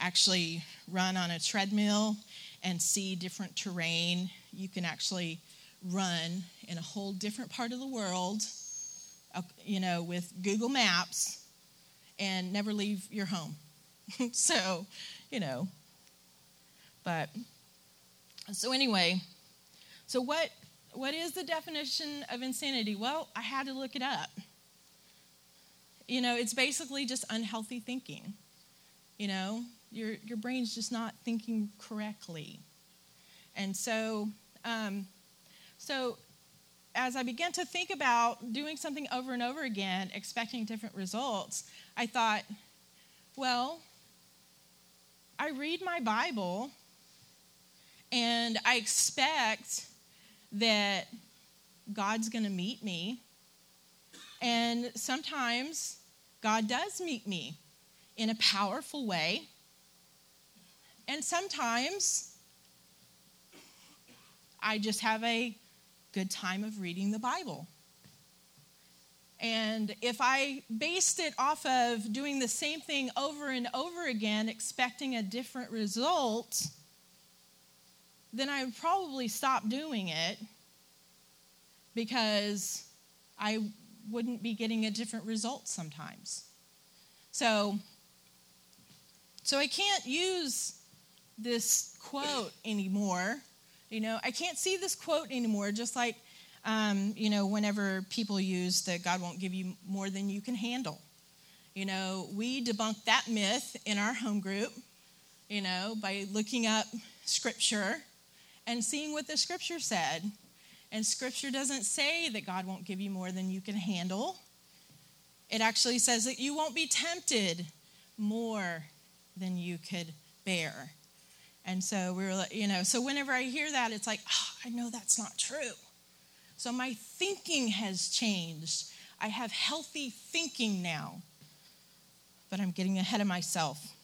actually 0.00 0.62
run 0.90 1.16
on 1.16 1.30
a 1.30 1.38
treadmill 1.38 2.16
and 2.62 2.80
see 2.80 3.14
different 3.14 3.56
terrain. 3.56 4.30
You 4.52 4.68
can 4.68 4.84
actually 4.84 5.40
run 5.92 6.44
in 6.68 6.78
a 6.78 6.82
whole 6.82 7.12
different 7.12 7.50
part 7.50 7.72
of 7.72 7.80
the 7.80 7.86
world, 7.86 8.42
uh, 9.34 9.42
you 9.64 9.80
know, 9.80 10.02
with 10.02 10.32
Google 10.42 10.68
Maps 10.68 11.44
and 12.18 12.52
never 12.52 12.72
leave 12.72 13.06
your 13.10 13.26
home. 13.26 13.54
so, 14.32 14.86
you 15.30 15.40
know, 15.40 15.68
but 17.04 17.28
so 18.52 18.72
anyway, 18.72 19.20
so 20.06 20.20
what 20.20 20.50
what 20.96 21.14
is 21.14 21.32
the 21.32 21.44
definition 21.44 22.24
of 22.32 22.42
insanity? 22.42 22.96
Well, 22.96 23.28
I 23.36 23.42
had 23.42 23.66
to 23.66 23.74
look 23.74 23.94
it 23.94 24.02
up. 24.02 24.30
You 26.08 26.22
know, 26.22 26.36
it's 26.36 26.54
basically 26.54 27.04
just 27.04 27.24
unhealthy 27.28 27.80
thinking. 27.80 28.32
You 29.18 29.28
know, 29.28 29.62
your, 29.92 30.14
your 30.24 30.38
brain's 30.38 30.74
just 30.74 30.90
not 30.92 31.14
thinking 31.24 31.70
correctly. 31.78 32.60
And 33.56 33.76
so, 33.76 34.28
um, 34.64 35.06
so 35.78 36.16
as 36.94 37.14
I 37.14 37.22
began 37.22 37.52
to 37.52 37.64
think 37.64 37.90
about 37.90 38.52
doing 38.52 38.76
something 38.76 39.06
over 39.12 39.34
and 39.34 39.42
over 39.42 39.64
again, 39.64 40.10
expecting 40.14 40.64
different 40.64 40.94
results, 40.94 41.64
I 41.96 42.06
thought, 42.06 42.42
well, 43.36 43.80
I 45.38 45.50
read 45.50 45.82
my 45.84 46.00
Bible 46.00 46.70
and 48.10 48.56
I 48.64 48.76
expect 48.76 49.86
that 50.52 51.06
God's 51.92 52.28
going 52.28 52.44
to 52.44 52.50
meet 52.50 52.82
me. 52.82 53.20
And 54.42 54.90
sometimes 54.94 55.98
God 56.42 56.68
does 56.68 57.00
meet 57.00 57.26
me 57.26 57.58
in 58.16 58.30
a 58.30 58.34
powerful 58.36 59.06
way. 59.06 59.42
And 61.08 61.22
sometimes 61.24 62.36
I 64.62 64.78
just 64.78 65.00
have 65.00 65.22
a 65.22 65.56
good 66.12 66.30
time 66.30 66.64
of 66.64 66.80
reading 66.80 67.10
the 67.10 67.18
Bible. 67.18 67.66
And 69.38 69.94
if 70.00 70.16
I 70.20 70.62
based 70.76 71.20
it 71.20 71.34
off 71.38 71.64
of 71.66 72.12
doing 72.12 72.38
the 72.38 72.48
same 72.48 72.80
thing 72.80 73.10
over 73.16 73.50
and 73.50 73.68
over 73.74 74.06
again, 74.06 74.48
expecting 74.48 75.16
a 75.16 75.22
different 75.22 75.70
result, 75.70 76.66
then 78.36 78.48
I 78.48 78.64
would 78.64 78.76
probably 78.76 79.28
stop 79.28 79.68
doing 79.68 80.08
it 80.08 80.38
because 81.94 82.84
I 83.38 83.60
wouldn't 84.10 84.42
be 84.42 84.54
getting 84.54 84.86
a 84.86 84.90
different 84.90 85.24
result 85.24 85.68
sometimes. 85.68 86.44
So 87.32 87.78
so 89.42 89.58
I 89.58 89.68
can't 89.68 90.04
use 90.04 90.74
this 91.38 91.96
quote 92.02 92.52
anymore. 92.64 93.36
You 93.90 94.00
know, 94.00 94.18
I 94.24 94.32
can't 94.32 94.58
see 94.58 94.76
this 94.76 94.96
quote 94.96 95.30
anymore, 95.30 95.70
just 95.70 95.94
like, 95.94 96.16
um, 96.64 97.14
you 97.16 97.30
know, 97.30 97.46
whenever 97.46 98.02
people 98.10 98.40
use 98.40 98.82
that 98.86 99.04
God 99.04 99.20
won't 99.20 99.38
give 99.38 99.54
you 99.54 99.74
more 99.86 100.10
than 100.10 100.28
you 100.28 100.40
can 100.40 100.56
handle. 100.56 101.00
You 101.74 101.84
know, 101.84 102.28
we 102.34 102.64
debunked 102.64 103.04
that 103.04 103.26
myth 103.28 103.76
in 103.86 103.98
our 103.98 104.12
home 104.12 104.40
group, 104.40 104.72
you 105.48 105.60
know, 105.60 105.94
by 106.02 106.24
looking 106.32 106.66
up 106.66 106.86
scripture 107.24 107.98
and 108.66 108.82
seeing 108.84 109.12
what 109.12 109.26
the 109.26 109.36
scripture 109.36 109.78
said. 109.78 110.22
And 110.92 111.04
scripture 111.04 111.50
doesn't 111.50 111.84
say 111.84 112.28
that 112.30 112.46
God 112.46 112.66
won't 112.66 112.84
give 112.84 113.00
you 113.00 113.10
more 113.10 113.32
than 113.32 113.50
you 113.50 113.60
can 113.60 113.74
handle. 113.74 114.36
It 115.50 115.60
actually 115.60 115.98
says 115.98 116.24
that 116.24 116.38
you 116.38 116.54
won't 116.54 116.74
be 116.74 116.86
tempted 116.86 117.66
more 118.16 118.84
than 119.36 119.56
you 119.56 119.78
could 119.78 120.12
bear. 120.44 120.90
And 121.64 121.82
so 121.82 122.12
we 122.12 122.24
were, 122.24 122.44
you 122.50 122.68
know, 122.68 122.82
so 122.82 123.02
whenever 123.02 123.32
I 123.32 123.42
hear 123.42 123.70
that, 123.70 123.92
it's 123.92 124.06
like, 124.06 124.20
oh, 124.28 124.48
I 124.64 124.70
know 124.70 124.88
that's 124.90 125.18
not 125.18 125.36
true. 125.36 125.72
So 126.56 126.72
my 126.72 126.94
thinking 126.94 127.68
has 127.68 128.08
changed. 128.08 128.86
I 129.20 129.28
have 129.28 129.50
healthy 129.50 130.10
thinking 130.10 130.82
now, 130.82 131.22
but 132.50 132.60
I'm 132.60 132.70
getting 132.70 132.98
ahead 132.98 133.20
of 133.20 133.26
myself. 133.26 133.94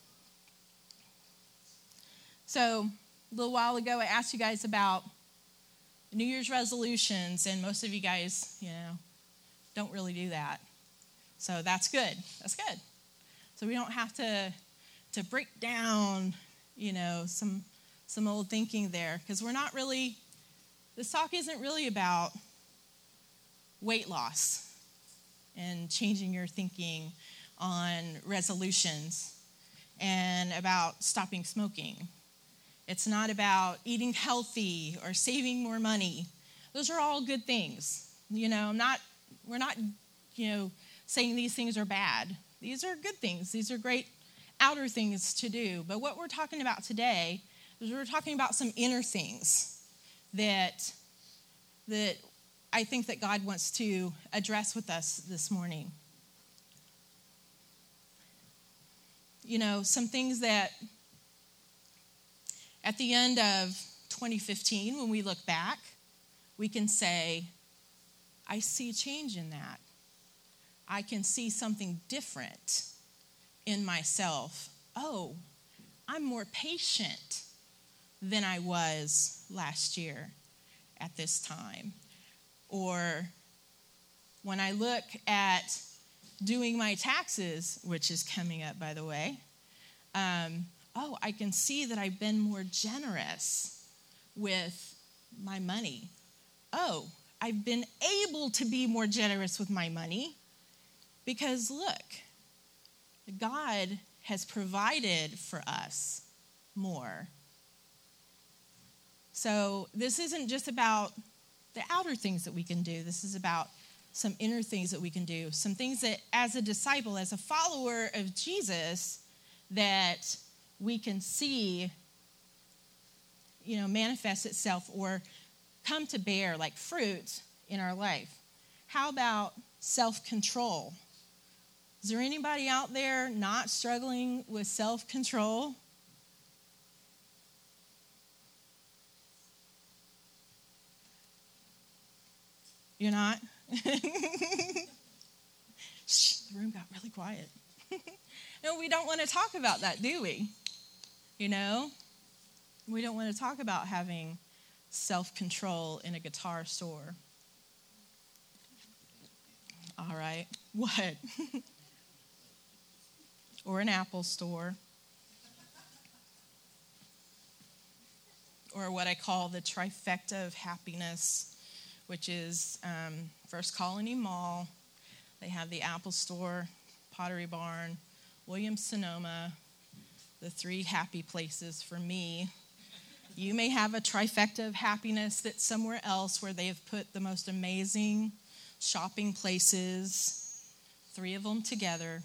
So 2.46 2.88
a 3.32 3.34
little 3.34 3.52
while 3.52 3.76
ago, 3.76 3.98
I 3.98 4.04
asked 4.04 4.32
you 4.32 4.38
guys 4.38 4.64
about 4.64 5.02
New 6.12 6.24
Year's 6.24 6.50
resolutions, 6.50 7.46
and 7.46 7.62
most 7.62 7.82
of 7.82 7.94
you 7.94 8.00
guys, 8.00 8.56
you 8.60 8.68
know, 8.68 8.98
don't 9.74 9.90
really 9.90 10.12
do 10.12 10.28
that. 10.30 10.58
So 11.38 11.62
that's 11.62 11.88
good. 11.88 12.14
That's 12.40 12.54
good. 12.54 12.78
So 13.56 13.66
we 13.66 13.74
don't 13.74 13.92
have 13.92 14.12
to 14.14 14.52
to 15.12 15.24
break 15.24 15.60
down, 15.60 16.34
you 16.76 16.92
know, 16.92 17.24
some 17.26 17.64
some 18.06 18.28
old 18.28 18.50
thinking 18.50 18.90
there 18.90 19.20
because 19.22 19.42
we're 19.42 19.52
not 19.52 19.72
really 19.72 20.16
this 20.94 21.10
talk 21.10 21.32
isn't 21.32 21.60
really 21.60 21.86
about 21.86 22.32
weight 23.80 24.08
loss 24.08 24.70
and 25.56 25.90
changing 25.90 26.34
your 26.34 26.46
thinking 26.46 27.12
on 27.58 28.18
resolutions 28.26 29.34
and 30.00 30.52
about 30.52 31.02
stopping 31.02 31.44
smoking. 31.44 32.08
It's 32.88 33.06
not 33.06 33.30
about 33.30 33.78
eating 33.84 34.12
healthy 34.12 34.96
or 35.04 35.14
saving 35.14 35.62
more 35.62 35.78
money. 35.78 36.26
Those 36.72 36.90
are 36.90 37.00
all 37.00 37.24
good 37.24 37.44
things. 37.44 38.10
You 38.30 38.48
know, 38.48 38.68
I'm 38.68 38.76
not 38.76 39.00
we're 39.46 39.58
not, 39.58 39.76
you 40.34 40.50
know, 40.50 40.70
saying 41.06 41.36
these 41.36 41.54
things 41.54 41.76
are 41.76 41.84
bad. 41.84 42.36
These 42.60 42.84
are 42.84 42.94
good 42.96 43.16
things. 43.16 43.52
These 43.52 43.70
are 43.70 43.78
great 43.78 44.06
outer 44.60 44.88
things 44.88 45.34
to 45.34 45.48
do. 45.48 45.84
But 45.86 46.00
what 46.00 46.16
we're 46.16 46.28
talking 46.28 46.60
about 46.60 46.84
today 46.84 47.42
is 47.80 47.90
we're 47.90 48.04
talking 48.04 48.34
about 48.34 48.54
some 48.54 48.72
inner 48.76 49.02
things 49.02 49.82
that 50.34 50.92
that 51.88 52.16
I 52.72 52.84
think 52.84 53.06
that 53.08 53.20
God 53.20 53.44
wants 53.44 53.70
to 53.72 54.12
address 54.32 54.74
with 54.74 54.88
us 54.88 55.16
this 55.28 55.50
morning. 55.50 55.90
You 59.44 59.58
know, 59.58 59.82
some 59.82 60.06
things 60.06 60.40
that 60.40 60.70
at 62.84 62.98
the 62.98 63.14
end 63.14 63.38
of 63.38 63.68
2015, 64.10 64.98
when 64.98 65.08
we 65.08 65.22
look 65.22 65.44
back, 65.46 65.78
we 66.58 66.68
can 66.68 66.88
say, 66.88 67.44
I 68.48 68.58
see 68.60 68.92
change 68.92 69.36
in 69.36 69.50
that. 69.50 69.80
I 70.88 71.02
can 71.02 71.24
see 71.24 71.48
something 71.48 72.00
different 72.08 72.84
in 73.64 73.84
myself, 73.84 74.68
oh, 74.96 75.36
I'm 76.08 76.24
more 76.24 76.44
patient 76.52 77.42
than 78.20 78.44
I 78.44 78.58
was 78.58 79.44
last 79.50 79.96
year 79.96 80.30
at 81.00 81.16
this 81.16 81.40
time. 81.40 81.92
Or 82.68 83.28
when 84.42 84.60
I 84.60 84.72
look 84.72 85.04
at 85.26 85.78
doing 86.44 86.76
my 86.76 86.94
taxes, 86.94 87.78
which 87.84 88.10
is 88.10 88.22
coming 88.22 88.62
up, 88.62 88.78
by 88.78 88.94
the 88.94 89.04
way, 89.04 89.38
um, 90.14 90.66
oh, 90.94 91.16
I 91.22 91.32
can 91.32 91.52
see 91.52 91.86
that 91.86 91.98
I've 91.98 92.18
been 92.18 92.38
more 92.38 92.64
generous 92.70 93.84
with 94.36 94.94
my 95.42 95.58
money. 95.58 96.08
Oh, 96.72 97.06
I've 97.40 97.64
been 97.64 97.84
able 98.26 98.50
to 98.50 98.64
be 98.64 98.86
more 98.86 99.06
generous 99.06 99.58
with 99.58 99.70
my 99.70 99.88
money 99.88 100.36
because 101.24 101.70
look, 101.70 102.02
God 103.38 103.98
has 104.22 104.44
provided 104.44 105.38
for 105.38 105.62
us 105.66 106.22
more. 106.74 107.28
So 109.32 109.88
this 109.94 110.18
isn't 110.18 110.48
just 110.48 110.68
about 110.68 111.12
the 111.74 111.82
outer 111.90 112.14
things 112.14 112.44
that 112.44 112.52
we 112.54 112.62
can 112.62 112.82
do. 112.82 113.02
This 113.02 113.24
is 113.24 113.34
about 113.34 113.68
some 114.12 114.36
inner 114.38 114.62
things 114.62 114.90
that 114.90 115.00
we 115.00 115.10
can 115.10 115.24
do, 115.24 115.50
some 115.50 115.74
things 115.74 116.02
that, 116.02 116.18
as 116.32 116.54
a 116.54 116.62
disciple, 116.62 117.16
as 117.16 117.32
a 117.32 117.36
follower 117.36 118.10
of 118.14 118.34
Jesus, 118.34 119.20
that 119.70 120.36
we 120.82 120.98
can 120.98 121.20
see, 121.20 121.90
you 123.64 123.80
know, 123.80 123.86
manifest 123.86 124.44
itself 124.46 124.90
or 124.92 125.22
come 125.86 126.06
to 126.08 126.18
bear 126.18 126.56
like 126.56 126.76
fruit 126.76 127.40
in 127.68 127.78
our 127.78 127.94
life. 127.94 128.34
How 128.88 129.08
about 129.08 129.52
self 129.78 130.26
control? 130.26 130.92
Is 132.02 132.10
there 132.10 132.20
anybody 132.20 132.68
out 132.68 132.92
there 132.92 133.30
not 133.30 133.70
struggling 133.70 134.44
with 134.48 134.66
self 134.66 135.06
control? 135.06 135.76
You're 142.98 143.12
not? 143.12 143.38
Shh, 146.06 146.36
the 146.52 146.58
room 146.58 146.70
got 146.70 146.82
really 146.94 147.10
quiet. 147.10 147.48
no, 148.64 148.78
we 148.78 148.88
don't 148.88 149.06
want 149.06 149.20
to 149.20 149.26
talk 149.26 149.54
about 149.54 149.80
that, 149.80 150.02
do 150.02 150.22
we? 150.22 150.48
You 151.38 151.48
know? 151.48 151.90
We 152.88 153.02
don't 153.02 153.16
want 153.16 153.32
to 153.32 153.38
talk 153.38 153.58
about 153.58 153.86
having 153.86 154.38
self 154.90 155.34
control 155.34 156.00
in 156.04 156.14
a 156.14 156.18
guitar 156.18 156.64
store. 156.64 157.14
All 159.98 160.16
right. 160.16 160.46
What? 160.74 161.16
or 163.66 163.80
an 163.80 163.90
Apple 163.90 164.22
store. 164.22 164.74
or 168.74 168.90
what 168.90 169.06
I 169.06 169.14
call 169.14 169.48
the 169.48 169.60
trifecta 169.60 170.46
of 170.46 170.54
happiness 170.54 171.52
which 172.12 172.28
is 172.28 172.78
um, 172.84 173.30
First 173.48 173.74
Colony 173.76 174.14
Mall. 174.14 174.68
They 175.40 175.48
have 175.48 175.70
the 175.70 175.80
Apple 175.80 176.12
Store, 176.12 176.68
Pottery 177.10 177.46
Barn, 177.46 177.96
Williams 178.46 178.84
Sonoma, 178.84 179.52
the 180.42 180.50
three 180.50 180.82
happy 180.82 181.22
places 181.22 181.82
for 181.82 182.00
me. 182.00 182.48
You 183.36 183.54
may 183.54 183.68
have 183.68 183.94
a 183.94 184.00
trifecta 184.00 184.66
of 184.66 184.74
happiness 184.74 185.40
that's 185.40 185.64
somewhere 185.64 186.00
else 186.02 186.42
where 186.42 186.52
they 186.52 186.66
have 186.66 186.84
put 186.86 187.12
the 187.12 187.20
most 187.20 187.48
amazing 187.48 188.32
shopping 188.80 189.32
places, 189.32 190.60
three 191.14 191.34
of 191.34 191.44
them 191.44 191.62
together. 191.62 192.22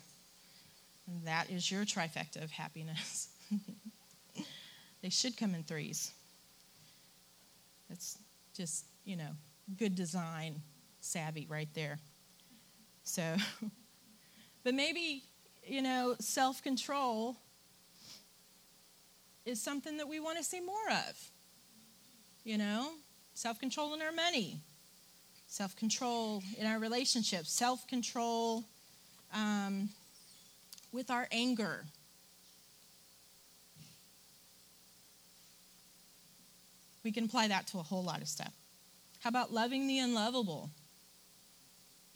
That 1.26 1.52
is 1.52 1.72
your 1.72 1.86
trifecta 1.86 2.44
of 2.44 2.50
happiness. 2.50 3.30
they 5.04 5.10
should 5.10 5.38
come 5.38 5.54
in 5.54 5.64
threes. 5.64 6.12
That's 7.88 8.18
just, 8.56 8.86
you 9.06 9.16
know, 9.16 9.30
good 9.78 9.96
design 9.96 10.60
savvy 11.02 11.46
right 11.48 11.70
there. 11.76 12.00
So, 13.04 13.36
but 14.64 14.74
maybe, 14.74 15.24
you 15.64 15.84
know, 15.84 16.16
self 16.20 16.64
control 16.64 17.38
is 19.48 19.62
something 19.62 19.98
that 19.98 20.08
we 20.08 20.20
want 20.20 20.38
to 20.38 20.44
see 20.44 20.60
more 20.60 20.76
of. 20.90 21.32
You 22.44 22.58
know, 22.58 22.92
self 23.34 23.60
control 23.60 23.94
in 23.94 24.02
our 24.02 24.12
money, 24.12 24.60
self 25.48 25.76
control 25.76 26.44
in 26.58 26.68
our 26.68 26.80
relationships, 26.80 27.52
self 27.52 27.88
control 27.88 28.66
um, 29.34 29.90
with 30.92 31.10
our 31.10 31.28
anger. 31.32 31.86
We 37.04 37.12
can 37.14 37.24
apply 37.24 37.48
that 37.48 37.68
to 37.68 37.80
a 37.80 37.84
whole 37.84 38.04
lot 38.04 38.22
of 38.22 38.28
stuff. 38.28 38.54
How 39.22 39.30
about 39.30 39.54
loving 39.54 39.88
the 39.88 40.00
unlovable? 40.00 40.70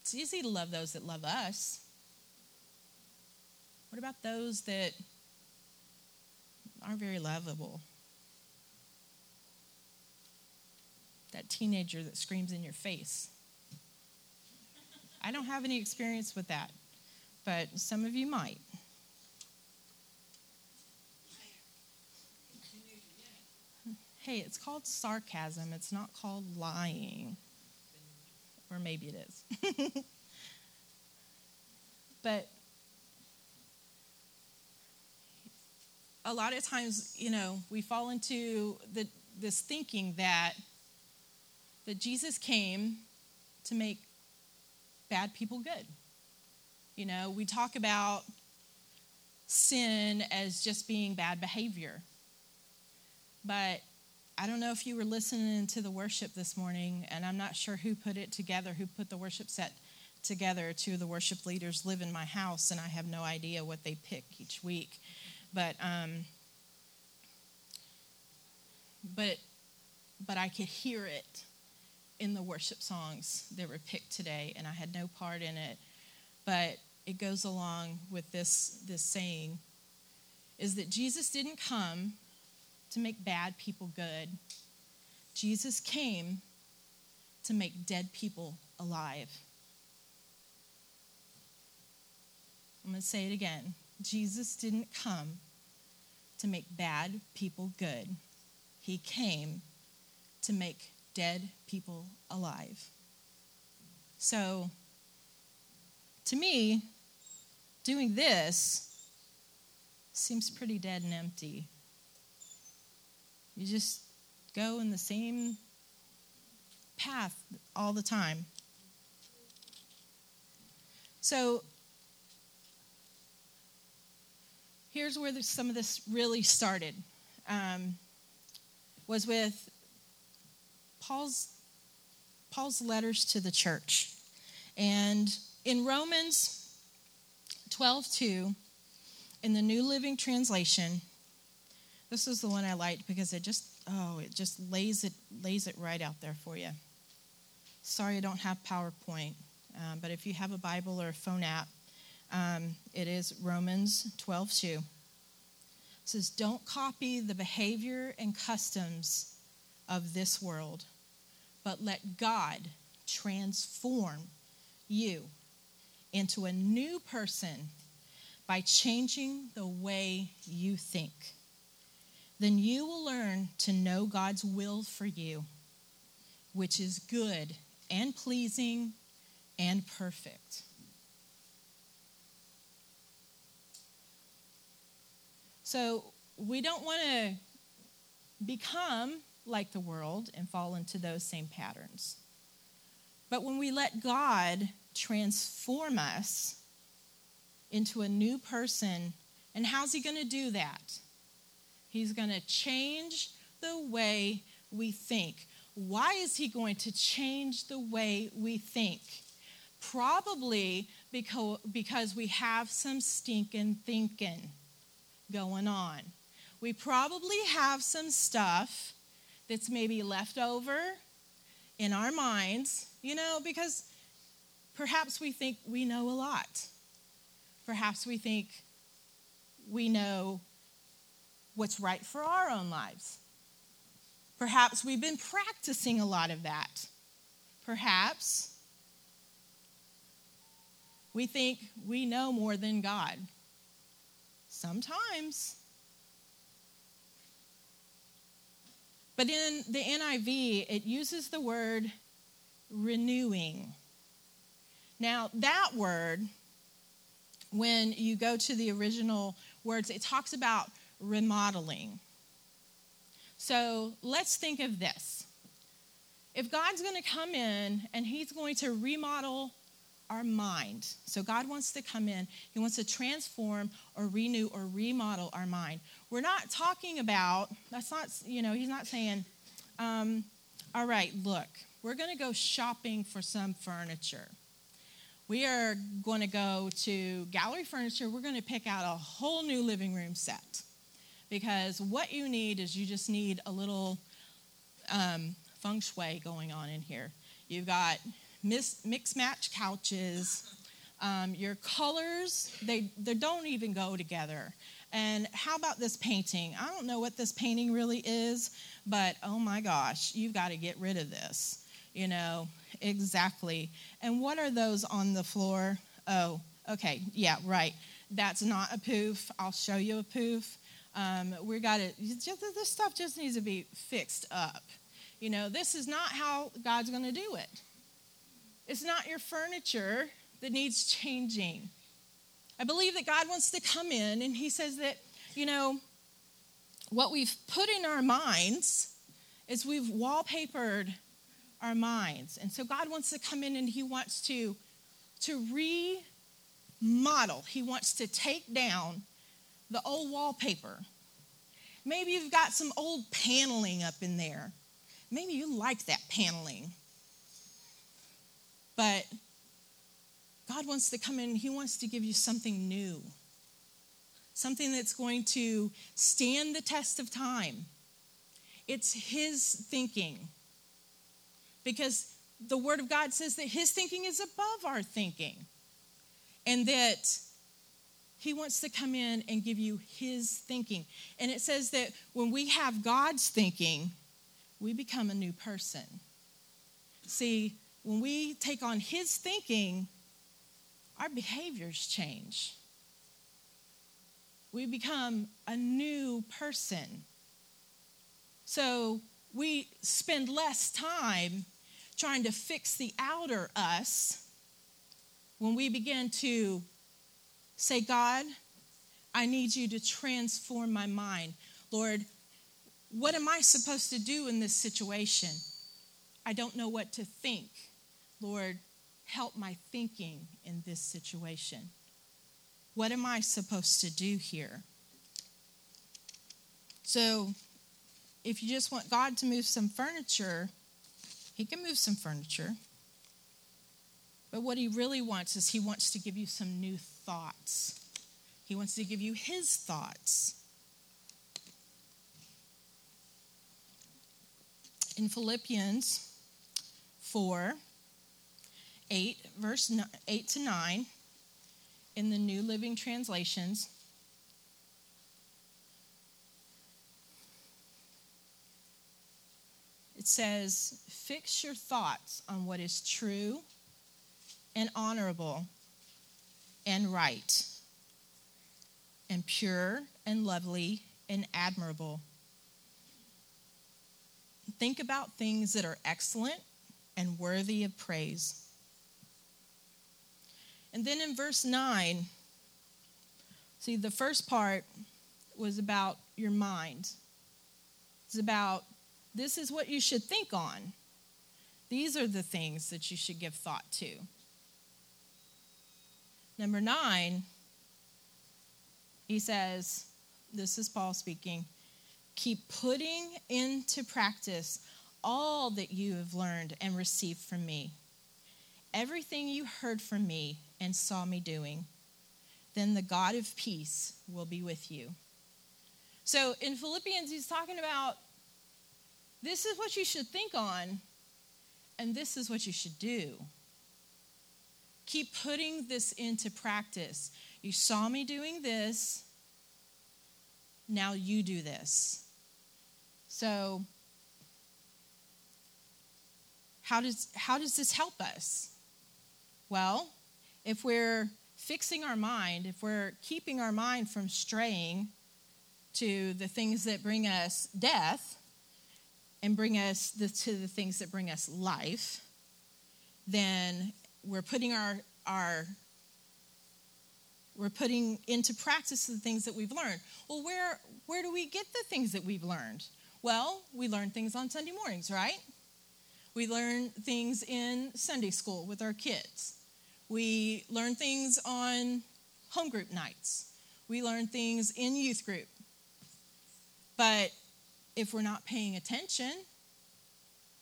It's 0.01 0.13
easy 0.13 0.41
to 0.41 0.49
love 0.49 0.71
those 0.71 0.93
that 0.93 1.05
love 1.05 1.23
us. 1.23 1.79
What 3.89 3.99
about 3.99 4.21
those 4.21 4.61
that 4.61 4.91
aren't 6.85 6.99
very 6.99 7.19
lovable? 7.19 7.81
That 11.33 11.49
teenager 11.49 12.03
that 12.03 12.17
screams 12.17 12.51
in 12.51 12.63
your 12.63 12.73
face. 12.73 13.29
I 15.23 15.31
don't 15.31 15.45
have 15.45 15.63
any 15.63 15.79
experience 15.79 16.35
with 16.35 16.47
that, 16.47 16.71
but 17.45 17.67
some 17.75 18.05
of 18.05 18.15
you 18.15 18.25
might. 18.25 18.59
Hey, 24.23 24.37
it's 24.37 24.57
called 24.57 24.85
sarcasm. 24.85 25.73
It's 25.73 25.91
not 25.91 26.13
called 26.13 26.55
lying. 26.55 27.37
Or 28.69 28.77
maybe 28.77 29.07
it 29.07 29.27
is. 29.27 30.03
but 32.23 32.47
a 36.25 36.33
lot 36.33 36.55
of 36.55 36.63
times, 36.63 37.15
you 37.17 37.31
know, 37.31 37.59
we 37.69 37.81
fall 37.81 38.09
into 38.09 38.77
the, 38.93 39.07
this 39.39 39.61
thinking 39.61 40.13
that 40.17 40.53
that 41.87 41.99
Jesus 41.99 42.37
came 42.37 42.97
to 43.65 43.75
make 43.75 44.03
bad 45.09 45.33
people 45.33 45.59
good. 45.59 45.85
You 46.95 47.05
know, 47.05 47.33
we 47.35 47.45
talk 47.45 47.75
about 47.75 48.21
sin 49.47 50.23
as 50.31 50.61
just 50.61 50.87
being 50.87 51.15
bad 51.15 51.41
behavior. 51.41 52.01
But 53.43 53.81
I 54.37 54.47
don't 54.47 54.59
know 54.59 54.71
if 54.71 54.85
you 54.85 54.95
were 54.95 55.03
listening 55.03 55.67
to 55.67 55.81
the 55.81 55.91
worship 55.91 56.33
this 56.33 56.55
morning, 56.55 57.05
and 57.09 57.25
I'm 57.25 57.37
not 57.37 57.55
sure 57.55 57.75
who 57.75 57.95
put 57.95 58.17
it 58.17 58.31
together, 58.31 58.73
who 58.73 58.85
put 58.85 59.09
the 59.09 59.17
worship 59.17 59.49
set 59.49 59.73
together. 60.23 60.73
Two 60.73 60.93
of 60.93 60.99
the 60.99 61.07
worship 61.07 61.45
leaders 61.45 61.85
live 61.85 62.01
in 62.01 62.13
my 62.13 62.25
house, 62.25 62.71
and 62.71 62.79
I 62.79 62.87
have 62.87 63.05
no 63.05 63.23
idea 63.23 63.65
what 63.65 63.83
they 63.83 63.95
pick 63.95 64.23
each 64.39 64.63
week. 64.63 64.99
But 65.53 65.75
um, 65.81 66.25
but 69.15 69.37
but 70.25 70.37
I 70.37 70.47
could 70.47 70.65
hear 70.65 71.05
it 71.05 71.43
in 72.19 72.33
the 72.33 72.43
worship 72.43 72.81
songs 72.81 73.45
that 73.57 73.67
were 73.67 73.79
picked 73.79 74.11
today, 74.11 74.53
and 74.55 74.67
I 74.67 74.71
had 74.71 74.93
no 74.93 75.09
part 75.17 75.41
in 75.41 75.57
it. 75.57 75.77
But 76.45 76.77
it 77.05 77.17
goes 77.17 77.43
along 77.43 77.99
with 78.09 78.31
this 78.31 78.81
this 78.87 79.01
saying 79.01 79.59
is 80.57 80.75
that 80.75 80.89
Jesus 80.89 81.31
didn't 81.31 81.59
come 81.59 82.13
to 82.91 82.99
make 82.99 83.23
bad 83.25 83.57
people 83.57 83.91
good. 83.95 84.29
Jesus 85.33 85.79
came 85.79 86.41
to 87.43 87.53
make 87.53 87.85
dead 87.85 88.09
people 88.13 88.57
alive. 88.79 89.29
I'm 92.83 92.91
going 92.91 93.01
to 93.01 93.07
say 93.07 93.25
it 93.25 93.33
again. 93.33 93.73
Jesus 94.01 94.55
didn't 94.55 94.87
come 94.93 95.39
to 96.39 96.47
make 96.47 96.65
bad 96.71 97.21
people 97.35 97.71
good, 97.77 98.15
He 98.79 98.97
came 98.97 99.61
to 100.41 100.53
make 100.53 100.91
dead 101.13 101.49
people 101.67 102.05
alive. 102.29 102.79
So, 104.17 104.69
to 106.25 106.35
me, 106.35 106.81
doing 107.83 108.15
this 108.15 108.91
seems 110.13 110.49
pretty 110.49 110.79
dead 110.79 111.03
and 111.03 111.13
empty. 111.13 111.67
You 113.55 113.65
just 113.67 114.01
go 114.55 114.79
in 114.79 114.89
the 114.89 114.97
same 114.97 115.57
path 116.97 117.35
all 117.75 117.93
the 117.93 118.01
time. 118.01 118.45
So 121.19 121.63
here's 124.91 125.17
where 125.17 125.31
some 125.41 125.69
of 125.69 125.75
this 125.75 126.01
really 126.11 126.41
started. 126.41 126.95
Um, 127.49 127.95
was 129.07 129.25
with 129.25 129.69
Paul's 131.01 131.49
Paul's 132.51 132.81
letters 132.81 133.25
to 133.25 133.39
the 133.39 133.51
church, 133.51 134.13
and 134.77 135.29
in 135.65 135.85
Romans 135.85 136.75
12:2, 137.69 138.53
in 139.43 139.53
the 139.53 139.61
New 139.61 139.83
Living 139.83 140.17
Translation, 140.17 141.01
this 142.09 142.27
is 142.27 142.41
the 142.41 142.49
one 142.49 142.65
I 142.65 142.73
liked 142.73 143.07
because 143.07 143.33
it 143.33 143.41
just 143.41 143.65
oh 143.87 144.19
it 144.19 144.33
just 144.35 144.59
lays 144.69 145.03
it 145.03 145.13
lays 145.43 145.67
it 145.67 145.75
right 145.77 146.01
out 146.01 146.19
there 146.21 146.35
for 146.43 146.55
you. 146.55 146.69
Sorry, 147.83 148.17
I 148.17 148.19
don't 148.19 148.39
have 148.39 148.57
PowerPoint, 148.63 149.33
um, 149.75 149.99
but 150.01 150.11
if 150.11 150.27
you 150.27 150.33
have 150.33 150.51
a 150.51 150.57
Bible 150.57 151.01
or 151.01 151.09
a 151.09 151.13
phone 151.13 151.41
app, 151.41 151.67
um, 152.31 152.75
it 152.93 153.07
is 153.07 153.33
Romans 153.41 154.13
12 154.17 154.51
2. 154.53 154.67
It 154.67 154.81
says, 156.05 156.29
Don't 156.29 156.63
copy 156.65 157.19
the 157.19 157.35
behavior 157.35 158.13
and 158.17 158.37
customs 158.37 159.35
of 159.89 160.13
this 160.13 160.41
world, 160.41 160.85
but 161.63 161.83
let 161.83 162.17
God 162.17 162.59
transform 163.07 164.21
you 164.87 165.23
into 166.13 166.45
a 166.45 166.51
new 166.51 166.99
person 166.99 167.69
by 168.47 168.61
changing 168.61 169.49
the 169.55 169.67
way 169.67 170.29
you 170.45 170.75
think 170.77 171.11
then 172.41 172.57
you 172.57 172.87
will 172.87 173.05
learn 173.05 173.49
to 173.59 173.71
know 173.71 174.07
God's 174.07 174.43
will 174.43 174.81
for 174.81 175.05
you, 175.05 175.45
which 176.53 176.79
is 176.79 176.97
good 176.97 177.55
and 177.91 178.15
pleasing 178.15 178.93
and 179.59 179.85
perfect. 179.85 180.63
So 185.71 186.03
we 186.35 186.59
don't 186.59 186.83
want 186.83 187.01
to 187.01 187.33
become 188.45 189.21
like 189.45 189.71
the 189.71 189.79
world 189.79 190.29
and 190.33 190.49
fall 190.49 190.75
into 190.75 190.97
those 190.97 191.23
same 191.23 191.47
patterns. 191.47 192.17
But 193.29 193.45
when 193.45 193.57
we 193.57 193.71
let 193.71 194.03
God 194.03 194.67
transform 194.93 195.97
us 195.97 196.57
into 197.69 198.01
a 198.01 198.09
new 198.09 198.37
person, 198.37 199.13
and 199.55 199.65
how's 199.65 199.93
He 199.93 200.01
going 200.01 200.17
to 200.17 200.25
do 200.25 200.51
that? 200.51 200.99
He's 201.87 202.11
going 202.11 202.31
to 202.31 202.45
change 202.45 203.29
the 203.61 203.87
way 203.89 204.43
we 204.71 204.91
think. 204.91 205.47
Why 205.75 206.15
is 206.21 206.35
He 206.35 206.49
going 206.49 206.75
to 206.75 206.91
change 206.91 207.69
the 207.69 207.79
way 207.79 208.29
we 208.35 208.57
think? 208.57 208.99
Probably 209.79 210.89
because, 211.13 211.59
because 211.71 212.13
we 212.13 212.27
have 212.27 212.69
some 212.69 212.99
stinking 212.99 213.77
thinking 213.85 214.49
going 215.31 215.67
on. 215.67 216.01
We 216.59 216.73
probably 216.73 217.39
have 217.55 217.81
some 217.81 218.11
stuff 218.11 218.93
that's 219.49 219.69
maybe 219.69 220.03
left 220.03 220.37
over 220.37 220.77
in 221.77 221.93
our 221.93 222.11
minds, 222.11 222.87
you 223.01 223.15
know, 223.15 223.39
because 223.43 223.83
perhaps 224.75 225.19
we 225.19 225.31
think 225.31 225.57
we 225.67 225.85
know 225.85 226.09
a 226.09 226.11
lot. 226.11 226.67
Perhaps 227.65 228.05
we 228.05 228.17
think 228.17 228.47
we 229.69 229.89
know 229.89 230.41
what's 231.55 231.79
right 231.79 232.05
for 232.05 232.23
our 232.23 232.49
own 232.49 232.69
lives. 232.69 233.17
Perhaps 234.37 234.85
we've 234.85 235.01
been 235.01 235.17
practicing 235.17 235.99
a 235.99 236.05
lot 236.05 236.31
of 236.31 236.43
that. 236.43 236.87
Perhaps 237.65 238.55
we 241.13 241.27
think 241.27 241.59
we 241.87 242.05
know 242.05 242.31
more 242.31 242.57
than 242.57 242.81
God. 242.81 243.17
Sometimes. 244.61 245.55
But 249.17 249.27
in 249.27 249.63
the 249.67 249.81
NIV, 249.81 250.67
it 250.69 250.85
uses 250.85 251.29
the 251.29 251.41
word 251.41 251.91
renewing. 252.69 253.73
Now, 254.99 255.31
that 255.33 255.69
word, 255.75 256.27
when 257.49 257.93
you 257.93 258.15
go 258.15 258.37
to 258.37 258.55
the 258.55 258.71
original 258.71 259.35
words, 259.63 259.89
it 259.89 260.03
talks 260.03 260.31
about 260.31 260.69
remodeling. 260.99 261.99
So 263.37 263.93
let's 264.03 264.35
think 264.35 264.59
of 264.59 264.77
this. 264.77 265.25
If 266.35 266.51
God's 266.51 266.83
going 266.83 267.01
to 267.01 267.09
come 267.09 267.33
in 267.33 267.81
and 267.95 268.05
He's 268.05 268.31
going 268.31 268.53
to 268.57 268.79
remodel 268.79 269.53
our 270.11 270.23
mind. 270.23 270.85
So 271.05 271.23
God 271.23 271.47
wants 271.47 271.71
to 271.73 271.81
come 271.81 272.09
in, 272.09 272.27
He 272.53 272.59
wants 272.59 272.75
to 272.75 272.85
transform 272.85 273.69
or 273.95 274.07
renew 274.07 274.49
or 274.53 274.67
remodel 274.67 275.29
our 275.31 275.45
mind. 275.45 275.79
We're 276.09 276.21
not 276.21 276.49
talking 276.51 276.99
about, 276.99 277.47
that's 277.71 277.89
not, 277.89 278.09
you 278.25 278.41
know, 278.41 278.53
He's 278.53 278.69
not 278.69 278.85
saying, 278.87 279.23
um, 279.79 280.25
all 280.75 280.85
right, 280.85 281.11
look, 281.23 281.47
we're 281.81 281.95
going 281.95 282.11
to 282.11 282.17
go 282.17 282.33
shopping 282.33 283.03
for 283.03 283.21
some 283.21 283.53
furniture. 283.53 284.27
We 285.27 285.45
are 285.45 285.75
going 286.03 286.19
to 286.19 286.27
go 286.27 286.69
to 286.81 287.25
Gallery 287.25 287.63
Furniture. 287.63 288.09
We're 288.09 288.21
going 288.21 288.35
to 288.35 288.43
pick 288.43 288.67
out 288.67 288.83
a 288.83 288.97
whole 288.97 289.43
new 289.43 289.63
living 289.63 289.95
room 289.95 290.13
set. 290.13 290.61
Because 291.29 291.79
what 291.79 292.11
you 292.11 292.27
need 292.27 292.59
is 292.59 292.75
you 292.75 292.85
just 292.85 293.09
need 293.09 293.39
a 293.45 293.51
little 293.51 293.97
um, 294.93 295.35
feng 295.61 295.79
shui 295.79 296.21
going 296.21 296.51
on 296.51 296.67
in 296.69 296.81
here. 296.81 297.11
You've 297.47 297.65
got 297.65 297.97
mix, 298.43 298.77
mix 298.85 299.15
match 299.15 299.51
couches. 299.53 300.47
Um, 301.01 301.33
your 301.33 301.55
colors, 301.55 302.55
they, 302.61 302.91
they 302.95 303.15
don't 303.15 303.47
even 303.47 303.73
go 303.73 303.97
together. 303.97 304.53
And 304.93 305.27
how 305.31 305.55
about 305.55 305.79
this 305.79 305.97
painting? 305.97 306.53
I 306.61 306.67
don't 306.67 306.85
know 306.85 306.99
what 306.99 307.17
this 307.17 307.31
painting 307.31 307.73
really 307.73 308.03
is, 308.05 308.51
but 308.85 309.15
oh 309.23 309.39
my 309.39 309.61
gosh, 309.61 310.13
you've 310.13 310.33
got 310.33 310.49
to 310.49 310.57
get 310.57 310.77
rid 310.79 310.97
of 310.97 311.09
this. 311.09 311.65
You 311.93 312.07
know, 312.07 312.47
exactly. 312.81 313.69
And 314.01 314.21
what 314.21 314.37
are 314.37 314.51
those 314.51 314.83
on 314.83 315.13
the 315.13 315.23
floor? 315.23 315.77
Oh, 316.07 316.39
okay, 316.69 317.01
yeah, 317.13 317.37
right. 317.45 317.73
That's 318.11 318.41
not 318.41 318.73
a 318.73 318.79
poof. 318.79 319.31
I'll 319.39 319.51
show 319.51 319.77
you 319.77 319.99
a 319.99 320.03
poof. 320.03 320.57
Um, 320.95 321.35
we 321.43 321.59
got 321.59 321.77
to, 321.77 321.91
this 321.99 322.69
stuff 322.69 322.93
just 322.93 323.17
needs 323.17 323.35
to 323.35 323.41
be 323.41 323.65
fixed 323.73 324.25
up. 324.29 324.63
You 325.19 325.29
know, 325.29 325.49
this 325.49 325.73
is 325.75 325.87
not 325.87 326.11
how 326.11 326.51
God's 326.63 326.89
going 326.89 327.03
to 327.03 327.11
do 327.11 327.35
it. 327.35 327.61
It's 328.71 328.85
not 328.85 329.05
your 329.05 329.19
furniture 329.19 330.05
that 330.39 330.53
needs 330.53 330.85
changing. 330.85 331.67
I 332.57 332.63
believe 332.63 332.93
that 332.93 333.05
God 333.05 333.27
wants 333.27 333.51
to 333.51 333.59
come 333.59 333.91
in 333.91 334.21
and 334.21 334.33
He 334.33 334.49
says 334.49 334.77
that, 334.77 334.95
you 335.35 335.45
know, 335.45 335.77
what 336.89 337.11
we've 337.11 337.35
put 337.49 337.67
in 337.67 337.85
our 337.85 338.01
minds 338.01 338.93
is 339.49 339.65
we've 339.65 339.91
wallpapered 339.91 340.87
our 341.61 341.75
minds. 341.75 342.37
And 342.37 342.49
so 342.49 342.63
God 342.63 342.89
wants 342.89 343.09
to 343.09 343.19
come 343.19 343.43
in 343.43 343.57
and 343.57 343.67
He 343.67 343.83
wants 343.83 344.21
to, 344.27 344.55
to 345.19 345.45
remodel, 346.81 347.41
He 347.41 347.63
wants 347.63 347.93
to 347.95 348.07
take 348.07 348.53
down 348.53 349.01
the 349.69 349.81
old 349.83 350.13
wallpaper. 350.13 350.79
Maybe 351.83 352.11
you've 352.13 352.31
got 352.31 352.53
some 352.53 352.71
old 352.77 353.11
paneling 353.11 353.83
up 353.83 353.95
in 353.99 354.15
there. 354.15 354.53
Maybe 355.11 355.33
you 355.33 355.57
like 355.57 355.87
that 355.87 355.99
paneling. 356.07 356.71
But 358.75 359.05
God 360.47 360.67
wants 360.67 360.89
to 360.89 360.97
come 360.97 361.19
in, 361.19 361.35
He 361.35 361.49
wants 361.49 361.77
to 361.77 361.87
give 361.87 362.03
you 362.03 362.13
something 362.13 362.67
new, 362.67 363.01
something 364.33 364.71
that's 364.71 364.93
going 364.93 365.23
to 365.25 365.71
stand 365.95 366.55
the 366.55 366.61
test 366.61 366.99
of 366.99 367.11
time. 367.11 367.65
It's 368.67 368.93
His 368.93 369.65
thinking. 369.69 370.27
Because 371.63 372.13
the 372.47 372.57
Word 372.57 372.79
of 372.79 372.89
God 372.89 373.13
says 373.13 373.35
that 373.35 373.47
His 373.47 373.71
thinking 373.71 374.05
is 374.05 374.19
above 374.19 374.65
our 374.65 374.81
thinking. 374.81 375.45
And 376.47 376.65
that 376.65 377.17
He 378.17 378.33
wants 378.33 378.61
to 378.61 378.69
come 378.69 378.95
in 378.95 379.23
and 379.27 379.43
give 379.43 379.59
you 379.59 379.79
His 379.87 380.41
thinking. 380.47 380.85
And 381.19 381.29
it 381.31 381.41
says 381.41 381.69
that 381.71 381.91
when 382.13 382.31
we 382.31 382.49
have 382.49 382.83
God's 382.83 383.29
thinking, 383.29 383.91
we 384.59 384.73
become 384.73 385.09
a 385.09 385.15
new 385.15 385.33
person. 385.33 385.83
See, 387.05 387.55
when 387.83 387.99
we 387.99 388.35
take 388.35 388.63
on 388.63 388.79
His 388.79 389.15
thinking, 389.17 389.87
our 390.99 391.09
behaviors 391.09 391.87
change. 391.87 392.55
We 394.51 394.65
become 394.65 395.27
a 395.47 395.55
new 395.55 396.23
person. 396.39 397.03
So 398.45 399.01
we 399.33 399.69
spend 399.81 400.29
less 400.29 400.71
time 400.71 401.45
trying 401.97 402.23
to 402.23 402.31
fix 402.31 402.75
the 402.75 402.93
outer 402.99 403.49
us 403.55 404.27
when 405.37 405.55
we 405.55 405.69
begin 405.69 406.09
to 406.09 406.61
say, 407.55 407.81
God, 407.81 408.25
I 409.13 409.25
need 409.25 409.55
you 409.55 409.67
to 409.69 409.79
transform 409.79 410.71
my 410.71 410.85
mind. 410.85 411.33
Lord, 411.71 412.05
what 412.89 413.15
am 413.15 413.27
I 413.27 413.41
supposed 413.41 413.89
to 413.91 413.99
do 413.99 414.27
in 414.27 414.39
this 414.39 414.55
situation? 414.55 415.29
I 416.25 416.33
don't 416.33 416.55
know 416.55 416.69
what 416.69 416.91
to 416.93 417.05
think. 417.05 417.49
Lord, 418.21 418.59
help 419.05 419.35
my 419.35 419.57
thinking 419.71 420.27
in 420.45 420.63
this 420.65 420.79
situation. 420.79 421.69
What 422.75 422.91
am 422.91 423.05
I 423.05 423.19
supposed 423.19 423.81
to 423.81 423.93
do 423.93 424.17
here? 424.17 424.63
So, 426.83 427.29
if 428.23 428.43
you 428.43 428.49
just 428.49 428.71
want 428.71 428.89
God 428.89 429.17
to 429.17 429.25
move 429.25 429.45
some 429.45 429.67
furniture, 429.67 430.49
He 431.33 431.45
can 431.45 431.63
move 431.63 431.77
some 431.77 431.95
furniture. 431.95 432.51
But 434.29 434.43
what 434.43 434.57
He 434.57 434.67
really 434.67 435.01
wants 435.01 435.35
is 435.35 435.49
He 435.49 435.59
wants 435.59 435.91
to 435.91 435.99
give 435.99 436.15
you 436.15 436.27
some 436.27 436.59
new 436.59 436.77
thoughts. 436.77 437.79
He 438.45 438.55
wants 438.55 438.75
to 438.75 438.85
give 438.85 439.01
you 439.01 439.13
His 439.13 439.55
thoughts. 439.55 440.35
In 444.97 445.09
Philippians 445.09 446.13
4, 446.99 447.55
8, 448.91 449.17
verse 449.39 449.71
8 450.07 450.27
to 450.27 450.39
9, 450.39 450.85
in 451.95 452.09
the 452.09 452.17
New 452.17 452.41
Living 452.41 452.75
Translations. 452.75 453.69
It 459.97 460.07
says, 460.07 460.81
Fix 460.89 461.41
your 461.41 461.53
thoughts 461.55 462.21
on 462.27 462.45
what 462.45 462.59
is 462.59 462.81
true 462.81 463.39
and 464.57 464.69
honorable 464.75 465.45
and 466.65 466.91
right 466.91 467.45
and 469.09 469.25
pure 469.25 469.83
and 470.05 470.25
lovely 470.25 470.81
and 471.07 471.25
admirable. 471.33 472.01
think 474.59 474.79
about 474.79 475.13
things 475.13 475.53
that 475.53 475.65
are 475.65 475.77
excellent 475.85 476.41
and 476.97 477.17
worthy 477.17 477.63
of 477.63 477.75
praise. 477.77 478.50
And 480.73 480.85
then 480.85 481.01
in 481.01 481.15
verse 481.15 481.43
9, 481.43 482.05
see, 483.59 483.75
the 483.75 483.91
first 483.91 484.29
part 484.29 484.63
was 485.37 485.57
about 485.57 485.97
your 486.15 486.31
mind. 486.31 486.89
It's 488.05 488.17
about 488.17 488.63
this 489.13 489.37
is 489.37 489.51
what 489.51 489.67
you 489.67 489.81
should 489.81 490.03
think 490.03 490.33
on. 490.33 490.73
These 491.69 491.95
are 491.97 492.07
the 492.07 492.23
things 492.23 492.69
that 492.69 492.91
you 492.91 492.97
should 492.97 493.19
give 493.19 493.33
thought 493.33 493.63
to. 493.73 493.87
Number 496.37 496.59
nine, 496.59 497.23
he 499.07 499.19
says, 499.19 499.85
This 500.33 500.57
is 500.57 500.69
Paul 500.69 500.93
speaking, 500.93 501.45
keep 502.15 502.47
putting 502.47 503.15
into 503.29 503.83
practice 503.83 504.59
all 505.03 505.49
that 505.51 505.71
you 505.71 505.95
have 505.95 506.13
learned 506.13 506.55
and 506.61 506.75
received 506.75 507.19
from 507.19 507.45
me. 507.45 507.71
Everything 508.73 509.27
you 509.27 509.45
heard 509.61 509.81
from 509.81 510.07
me 510.07 510.37
and 510.61 510.75
saw 510.75 511.03
me 511.03 511.19
doing, 511.19 511.65
then 512.53 512.75
the 512.75 512.81
God 512.81 513.15
of 513.15 513.35
peace 513.35 513.93
will 514.07 514.25
be 514.25 514.43
with 514.43 514.71
you. 514.71 514.91
So 516.03 516.35
in 516.39 516.55
Philippians, 516.55 517.09
he's 517.09 517.27
talking 517.27 517.57
about 517.57 517.95
this 519.23 519.45
is 519.45 519.57
what 519.57 519.75
you 519.75 519.83
should 519.83 520.07
think 520.07 520.33
on, 520.35 520.79
and 521.79 521.95
this 521.95 522.15
is 522.15 522.29
what 522.29 522.45
you 522.45 522.53
should 522.53 522.77
do. 522.77 523.13
Keep 524.85 525.15
putting 525.23 525.67
this 525.67 525.93
into 525.93 526.29
practice. 526.29 527.11
You 527.41 527.51
saw 527.51 527.89
me 527.89 528.03
doing 528.03 528.41
this, 528.41 529.03
now 530.67 530.93
you 530.93 531.23
do 531.23 531.41
this. 531.41 532.05
So, 533.07 533.63
how 536.61 536.81
does, 536.81 537.07
how 537.15 537.37
does 537.37 537.57
this 537.57 537.71
help 537.71 537.99
us? 537.99 538.49
Well, 539.49 539.89
if 540.43 540.63
we're 540.63 541.09
fixing 541.35 541.83
our 541.83 541.95
mind, 541.95 542.45
if 542.45 542.61
we're 542.61 542.93
keeping 543.01 543.39
our 543.39 543.51
mind 543.51 543.89
from 543.89 544.07
straying 544.07 544.87
to 545.73 546.13
the 546.13 546.27
things 546.27 546.63
that 546.65 546.83
bring 546.83 547.07
us 547.07 547.47
death 547.57 548.17
and 549.23 549.35
bring 549.35 549.57
us 549.57 549.91
the, 549.91 550.09
to 550.09 550.33
the 550.33 550.47
things 550.47 550.79
that 550.79 550.91
bring 550.91 551.09
us 551.09 551.29
life, 551.29 552.01
then 553.07 553.73
we're 554.03 554.21
putting 554.21 554.53
our, 554.53 554.79
our 555.05 555.45
we're 557.35 557.49
putting 557.49 557.97
into 558.07 558.33
practice 558.33 558.87
the 558.87 558.97
things 558.97 559.25
that 559.25 559.35
we've 559.35 559.51
learned. 559.51 559.79
Well, 560.09 560.23
where, 560.23 560.59
where 560.85 561.01
do 561.01 561.11
we 561.11 561.27
get 561.27 561.45
the 561.53 561.63
things 561.65 561.91
that 561.93 562.03
we've 562.03 562.23
learned? 562.23 562.65
Well, 563.01 563.41
we 563.53 563.67
learn 563.67 563.89
things 563.89 564.15
on 564.15 564.29
Sunday 564.29 564.51
mornings, 564.51 564.91
right? 564.91 565.17
We 566.13 566.27
learn 566.27 566.69
things 566.69 567.23
in 567.23 567.71
Sunday 567.73 568.11
school 568.11 568.45
with 568.45 568.61
our 568.61 568.73
kids. 568.73 569.40
We 569.91 570.45
learn 570.49 570.75
things 570.75 571.19
on 571.25 571.81
home 572.29 572.49
group 572.49 572.71
nights. 572.71 573.29
We 573.67 573.83
learn 573.83 574.07
things 574.07 574.53
in 574.55 574.77
youth 574.77 575.05
group. 575.05 575.27
But 576.77 577.11
if 577.75 577.93
we're 577.93 578.01
not 578.01 578.25
paying 578.25 578.55
attention, 578.55 579.11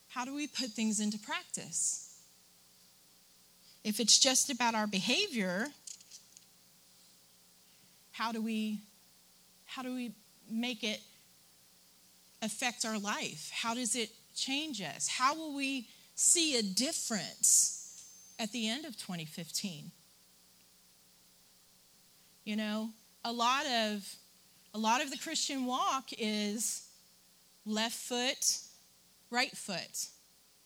how 0.10 0.24
do 0.24 0.36
we 0.36 0.46
put 0.46 0.70
things 0.70 1.00
into 1.00 1.18
practice? 1.18 2.16
If 3.84 4.00
it's 4.00 4.20
just 4.20 4.52
about 4.52 4.76
our 4.76 4.86
behavior, 4.86 5.70
how 8.12 8.32
do 8.32 8.44
we 8.44 8.82
how 9.66 9.82
do 9.82 9.96
we 9.96 10.12
make 10.48 10.84
it 10.84 11.02
affect 12.44 12.86
our 12.86 13.00
life? 13.00 13.50
How 13.52 13.74
does 13.74 13.96
it 13.96 14.12
change 14.36 14.80
us? 14.80 15.08
How 15.08 15.34
will 15.34 15.56
we 15.56 15.88
see 16.14 16.56
a 16.60 16.62
difference 16.62 17.79
at 18.40 18.52
the 18.52 18.68
end 18.68 18.86
of 18.86 18.98
2015? 18.98 19.92
You 22.46 22.56
know, 22.56 22.90
a 23.24 23.32
lot 23.32 23.66
of 23.68 24.16
a 24.74 24.78
lot 24.78 25.04
of 25.04 25.12
the 25.12 25.18
Christian 25.18 25.66
walk 25.66 26.10
is 26.18 26.88
left 27.66 27.96
foot, 27.96 28.60
right 29.30 29.56
foot. 29.56 30.08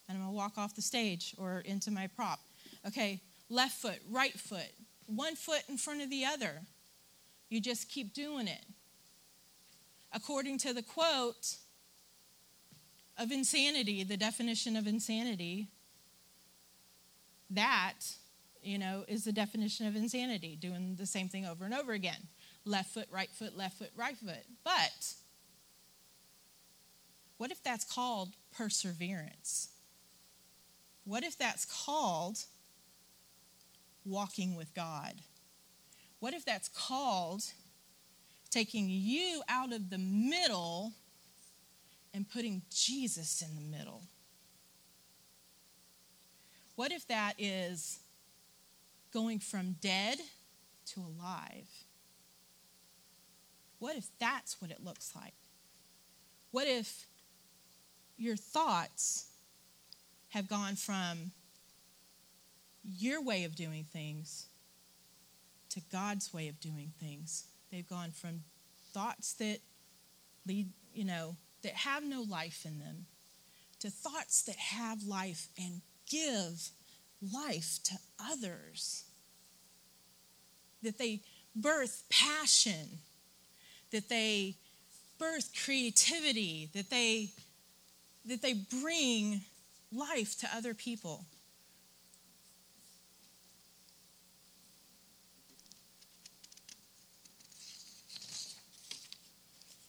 And 0.07 0.17
I'm 0.17 0.23
going 0.23 0.33
to 0.33 0.38
walk 0.38 0.57
off 0.57 0.75
the 0.75 0.81
stage 0.81 1.33
or 1.38 1.62
into 1.65 1.89
my 1.89 2.07
prop. 2.07 2.39
Okay, 2.86 3.21
left 3.49 3.77
foot, 3.81 3.99
right 4.09 4.38
foot, 4.38 4.71
one 5.05 5.36
foot 5.36 5.63
in 5.69 5.77
front 5.77 6.01
of 6.01 6.09
the 6.09 6.25
other. 6.25 6.62
You 7.49 7.62
just 7.62 7.89
keep 7.89 8.13
doing 8.13 8.47
it. 8.47 8.65
According 10.12 10.57
to 10.59 10.73
the 10.73 10.83
quote 10.83 11.55
of 13.17 13.31
insanity, 13.31 14.03
the 14.03 14.17
definition 14.17 14.75
of 14.75 14.86
insanity, 14.86 15.69
that, 17.56 18.00
you 18.62 18.78
know, 18.78 19.04
is 19.08 19.24
the 19.24 19.32
definition 19.32 19.88
of 19.88 19.96
insanity, 19.96 20.56
doing 20.56 20.96
the 20.96 21.06
same 21.06 21.30
thing 21.30 21.46
over 21.46 21.66
and 21.66 21.74
over 21.74 21.94
again. 21.94 22.28
Left 22.66 22.94
foot, 22.94 23.08
right 23.12 23.30
foot, 23.30 23.58
left 23.58 23.78
foot, 23.78 23.92
right 23.96 24.18
foot. 24.18 24.46
But 24.63 25.13
what 27.38 27.52
if 27.52 27.62
that's 27.63 27.84
called 27.84 28.30
perseverance? 28.56 29.70
What 31.06 31.24
if 31.24 31.38
that's 31.38 31.66
called 31.66 32.38
walking 34.06 34.56
with 34.56 34.74
God? 34.74 35.16
What 36.20 36.34
if 36.34 36.46
that's 36.46 36.70
called 36.70 37.44
taking 38.50 38.88
you 38.89 39.42
out 39.50 39.74
of 39.74 39.89
the 39.89 39.98
middle 39.98 40.94
and 42.13 42.30
putting 42.30 42.62
Jesus 42.70 43.42
in 43.42 43.56
the 43.56 43.78
middle? 43.78 44.04
What 46.75 46.91
if 46.91 47.07
that 47.07 47.33
is 47.38 47.99
going 49.12 49.39
from 49.39 49.75
dead 49.79 50.17
to 50.88 50.99
alive? 50.99 51.67
What 53.79 53.95
if 53.95 54.07
that's 54.19 54.62
what 54.62 54.71
it 54.71 54.83
looks 54.83 55.13
like? 55.15 55.33
What 56.51 56.67
if 56.67 57.05
your 58.17 58.36
thoughts 58.36 59.27
have 60.29 60.47
gone 60.47 60.75
from 60.75 61.31
your 62.83 63.21
way 63.23 63.43
of 63.43 63.55
doing 63.55 63.86
things 63.91 64.47
to 65.69 65.81
God's 65.91 66.33
way 66.33 66.47
of 66.47 66.59
doing 66.59 66.91
things. 66.99 67.45
They've 67.71 67.88
gone 67.88 68.12
from 68.12 68.43
thoughts 68.93 69.33
that 69.33 69.59
lead, 70.45 70.69
you 70.93 71.03
know, 71.03 71.36
that 71.63 71.73
have 71.73 72.03
no 72.03 72.21
life 72.21 72.63
in 72.65 72.79
them 72.79 73.05
to 73.79 73.89
thoughts 73.89 74.43
that 74.43 74.55
have 74.55 75.03
life 75.03 75.49
and 75.57 75.81
give 76.13 76.69
life 77.34 77.80
to 77.84 77.95
others. 78.32 79.06
That 80.84 80.97
they 80.97 81.21
birth 81.56 82.04
passion, 82.10 82.99
that 83.91 84.10
they 84.10 84.56
birth 85.17 85.52
creativity, 85.65 86.69
that 86.73 86.89
they 86.89 87.30
that 88.26 88.41
they 88.41 88.54
bring 88.54 89.41
life 89.91 90.38
to 90.39 90.47
other 90.56 90.73
people. 90.73 91.26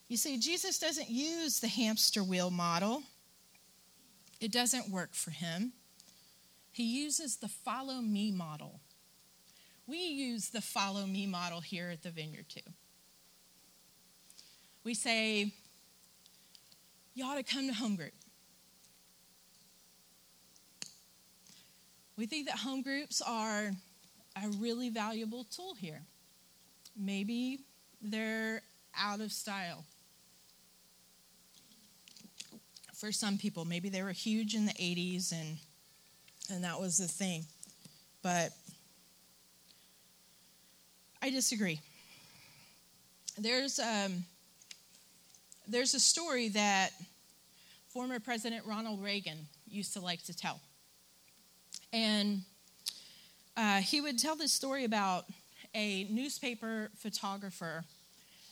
You 0.09 0.17
see, 0.17 0.39
Jesus 0.39 0.79
doesn't 0.79 1.11
use 1.11 1.61
the 1.61 1.69
hamster 1.69 2.23
wheel 2.23 2.51
model, 2.51 3.03
it 4.41 4.53
doesn't 4.53 4.91
work 4.91 5.15
for 5.15 5.31
him. 5.31 5.73
He 6.75 7.05
uses 7.05 7.37
the 7.37 7.47
follow 7.47 8.01
me 8.01 8.33
model. 8.33 8.81
We 9.87 9.99
use 9.99 10.49
the 10.49 10.61
follow 10.61 11.07
me 11.07 11.25
model 11.25 11.61
here 11.61 11.89
at 11.89 12.03
the 12.03 12.11
vineyard 12.11 12.47
too. 12.49 12.69
We 14.83 14.95
say, 14.95 15.53
You 17.15 17.27
ought 17.27 17.37
to 17.37 17.45
come 17.45 17.69
to 17.69 17.75
home 17.75 17.95
group. 17.95 18.13
We 22.17 22.27
think 22.27 22.49
that 22.49 22.59
home 22.59 22.83
groups 22.83 23.23
are 23.25 23.71
a 24.37 24.49
really 24.59 24.89
valuable 24.89 25.45
tool 25.45 25.75
here. 25.75 26.03
Maybe 26.97 27.61
they're 28.03 28.63
out 28.99 29.21
of 29.21 29.31
style 29.31 29.85
for 32.95 33.13
some 33.13 33.39
people. 33.39 33.65
Maybe 33.65 33.91
they 33.91 34.03
were 34.03 34.11
huge 34.11 34.57
in 34.57 34.67
the 34.67 34.73
80s 34.73 35.31
and 35.31 35.59
and 36.51 36.65
that 36.65 36.81
was 36.81 36.99
the 36.99 37.09
thing. 37.09 37.45
But 38.23 38.51
I 41.23 41.31
disagree. 41.31 41.81
There's 43.39 43.79
um, 43.79 44.25
there's 45.67 45.95
a 45.95 46.01
story 46.01 46.49
that 46.49 46.91
former 47.89 48.21
President 48.21 48.67
Ronald 48.67 49.03
Reagan 49.03 49.39
used 49.69 49.93
to 49.95 50.01
like 50.01 50.23
to 50.25 50.37
tell. 50.37 50.61
And 51.93 52.43
uh, 53.57 53.79
he 53.79 54.01
would 54.01 54.19
tell 54.19 54.37
this 54.37 54.53
story 54.53 54.85
about 54.85 55.25
a 55.75 56.05
newspaper 56.05 56.91
photographer 56.97 57.85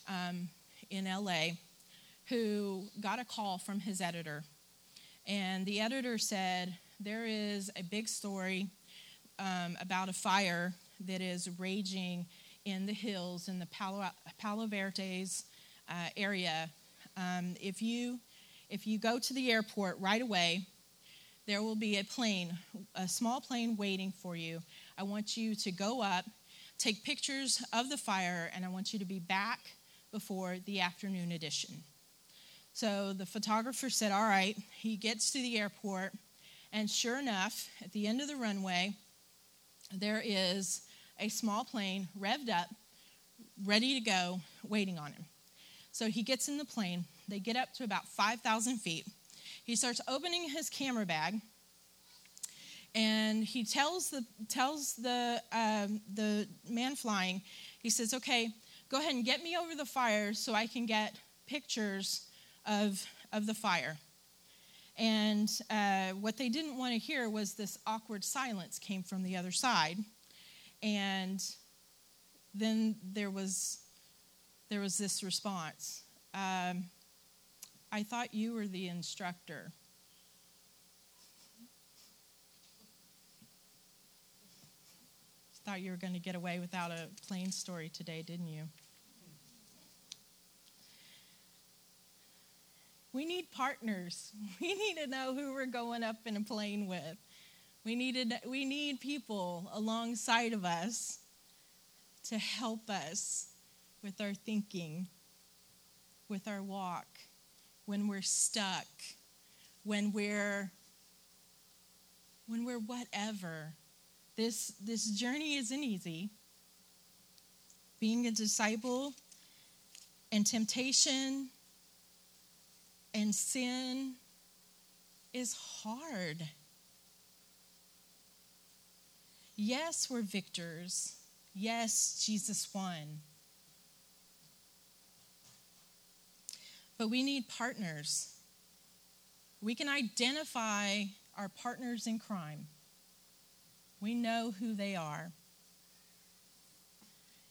um, 0.09 0.49
in 0.91 1.05
LA 1.05 1.57
who 2.29 2.85
got 3.01 3.19
a 3.19 3.25
call 3.25 3.59
from 3.59 3.81
his 3.81 4.01
editor 4.01 4.45
And 5.27 5.67
the 5.67 5.81
editor 5.81 6.19
said, 6.19 6.77
There 7.03 7.27
is 7.27 7.69
a 7.75 7.83
big 7.83 8.07
story 8.07 8.69
um, 9.41 9.77
about 9.81 10.09
a 10.09 10.13
fire 10.13 10.73
that 11.01 11.21
is 11.21 11.51
raging 11.59 12.27
in 12.65 12.87
the 12.87 12.93
hills 12.93 13.49
in 13.49 13.59
the 13.59 13.67
Palo, 13.67 14.05
Palo 14.39 14.69
Verdes 14.69 15.47
uh, 15.89 16.11
area. 16.17 16.71
Um, 17.17 17.57
if, 17.61 17.83
you, 17.83 18.21
if 18.71 18.87
you 18.87 19.01
go 19.01 19.19
to 19.19 19.35
the 19.35 19.51
airport 19.51 19.99
right 19.99 20.23
away, 20.23 20.65
there 21.49 21.61
will 21.61 21.75
be 21.75 21.99
a 21.99 22.05
plane, 22.05 22.57
a 22.95 23.09
small 23.09 23.41
plane 23.41 23.77
waiting 23.77 24.13
for 24.13 24.37
you. 24.37 24.61
I 24.97 25.03
want 25.03 25.37
you 25.37 25.57
to 25.57 25.73
go 25.73 26.03
up, 26.03 26.25
take 26.79 27.03
pictures 27.03 27.61
of 27.73 27.91
the 27.91 27.97
fire, 27.97 28.49
and 28.55 28.65
I 28.65 28.69
want 28.69 28.93
you 28.93 29.01
to 29.01 29.05
be 29.05 29.19
back 29.19 29.59
before 30.13 30.59
the 30.67 30.81
afternoon 30.81 31.33
edition. 31.33 31.83
So 32.73 33.13
the 33.13 33.27
photographer 33.27 33.91
said, 33.91 34.13
All 34.13 34.23
right. 34.23 34.57
He 34.79 34.97
gets 34.97 35.33
to 35.33 35.39
the 35.39 35.59
airport, 35.59 36.13
and 36.73 36.89
sure 36.89 37.19
enough, 37.19 37.69
at 37.83 37.93
the 37.93 38.07
end 38.07 38.21
of 38.21 38.29
the 38.29 38.37
runway, 38.37 38.95
there 39.93 40.23
is 40.25 40.83
a 41.21 41.29
small 41.29 41.65
plane 41.65 42.09
revved 42.19 42.49
up, 42.49 42.69
ready 43.65 43.99
to 43.99 44.05
go, 44.05 44.41
waiting 44.67 44.99
on 44.99 45.13
him. 45.13 45.25
So 45.93 46.09
he 46.09 46.23
gets 46.23 46.49
in 46.49 46.57
the 46.57 46.65
plane. 46.65 47.05
They 47.29 47.39
get 47.39 47.57
up 47.57 47.75
to 47.75 47.85
about 47.85 48.09
5,000 48.09 48.79
feet. 48.79 49.07
He 49.65 49.77
starts 49.77 50.01
opening 50.09 50.49
his 50.49 50.71
camera 50.71 51.07
bag, 51.07 51.41
and 52.95 53.45
he 53.45 53.65
tells 53.65 54.11
the 54.11 54.25
tells 54.49 54.95
the 54.95 55.41
um, 55.53 56.01
the 56.13 56.47
man 56.69 56.97
flying. 56.97 57.43
He 57.79 57.91
says, 57.91 58.13
"Okay, 58.13 58.51
go 58.89 58.99
ahead 58.99 59.15
and 59.15 59.25
get 59.25 59.43
me 59.43 59.57
over 59.57 59.75
the 59.75 59.87
fire 59.87 60.35
so 60.35 60.53
I 60.53 60.67
can 60.67 60.85
get 60.87 61.15
pictures 61.47 62.27
of 62.67 63.05
of 63.33 63.47
the 63.47 63.55
fire." 63.55 63.97
And 64.99 65.49
uh, 65.71 66.11
what 66.11 66.37
they 66.37 66.49
didn't 66.49 66.77
want 66.77 66.93
to 66.93 66.99
hear 66.99 67.29
was 67.29 67.55
this 67.55 67.79
awkward 67.87 68.25
silence 68.25 68.79
came 68.79 69.03
from 69.03 69.23
the 69.23 69.37
other 69.37 69.51
side, 69.51 69.97
and 70.83 71.43
then 72.55 72.97
there 73.03 73.31
was 73.31 73.79
there 74.69 74.81
was 74.81 74.99
this 74.99 75.23
response. 75.23 76.03
Um, 76.35 76.85
I 77.91 78.03
thought 78.03 78.33
you 78.33 78.55
were 78.55 78.67
the 78.67 78.89
instructor. 78.89 79.73
Thought 85.65 85.81
you 85.81 85.93
were 85.93 85.97
going 85.97 86.15
to 86.15 86.19
get 86.19 86.35
away 86.35 86.59
without 86.59 86.91
a 86.91 87.09
plane 87.29 87.53
story 87.53 87.89
today, 87.89 88.23
didn't 88.23 88.49
you? 88.49 88.65
We 93.13 93.25
need 93.27 93.51
partners. 93.51 94.33
We 94.61 94.75
need 94.75 94.97
to 95.03 95.07
know 95.07 95.35
who 95.35 95.53
we're 95.53 95.67
going 95.67 96.03
up 96.03 96.17
in 96.27 96.37
a 96.37 96.41
plane 96.41 96.87
with. 96.87 97.17
We, 97.85 97.95
needed, 97.95 98.33
we 98.47 98.65
need 98.65 99.01
people 99.01 99.71
alongside 99.75 100.53
of 100.53 100.65
us 100.65 101.19
to 102.29 102.39
help 102.39 102.89
us 102.89 103.49
with 104.03 104.21
our 104.21 104.35
thinking, 104.35 105.09
with 106.29 106.47
our 106.47 106.63
walk 106.63 107.07
when 107.87 108.09
we're 108.09 108.23
stuck, 108.23 108.87
when 109.85 110.13
we're 110.13 110.71
when 112.47 112.65
we're 112.65 112.79
whatever. 112.79 113.75
This 114.37 114.75
this 114.81 115.11
journey 115.11 115.57
isn't 115.57 115.83
easy. 115.83 116.31
Being 118.01 118.27
a 118.27 118.31
disciple 118.31 119.15
and 120.31 120.47
temptation 120.47 121.49
and 123.15 123.35
sin 123.35 124.15
is 125.33 125.55
hard. 125.55 126.49
Yes, 129.55 130.09
we're 130.11 130.23
victors. 130.23 131.17
Yes, 131.55 132.23
Jesus 132.25 132.69
won. 132.75 133.21
but 137.03 137.11
we 137.11 137.25
need 137.25 137.49
partners. 137.49 138.33
We 139.61 139.75
can 139.75 139.89
identify 139.89 141.03
our 141.37 141.49
partners 141.49 142.07
in 142.07 142.21
crime, 142.21 142.69
we 144.01 144.15
know 144.15 144.53
who 144.57 144.77
they 144.77 144.95
are. 144.95 145.33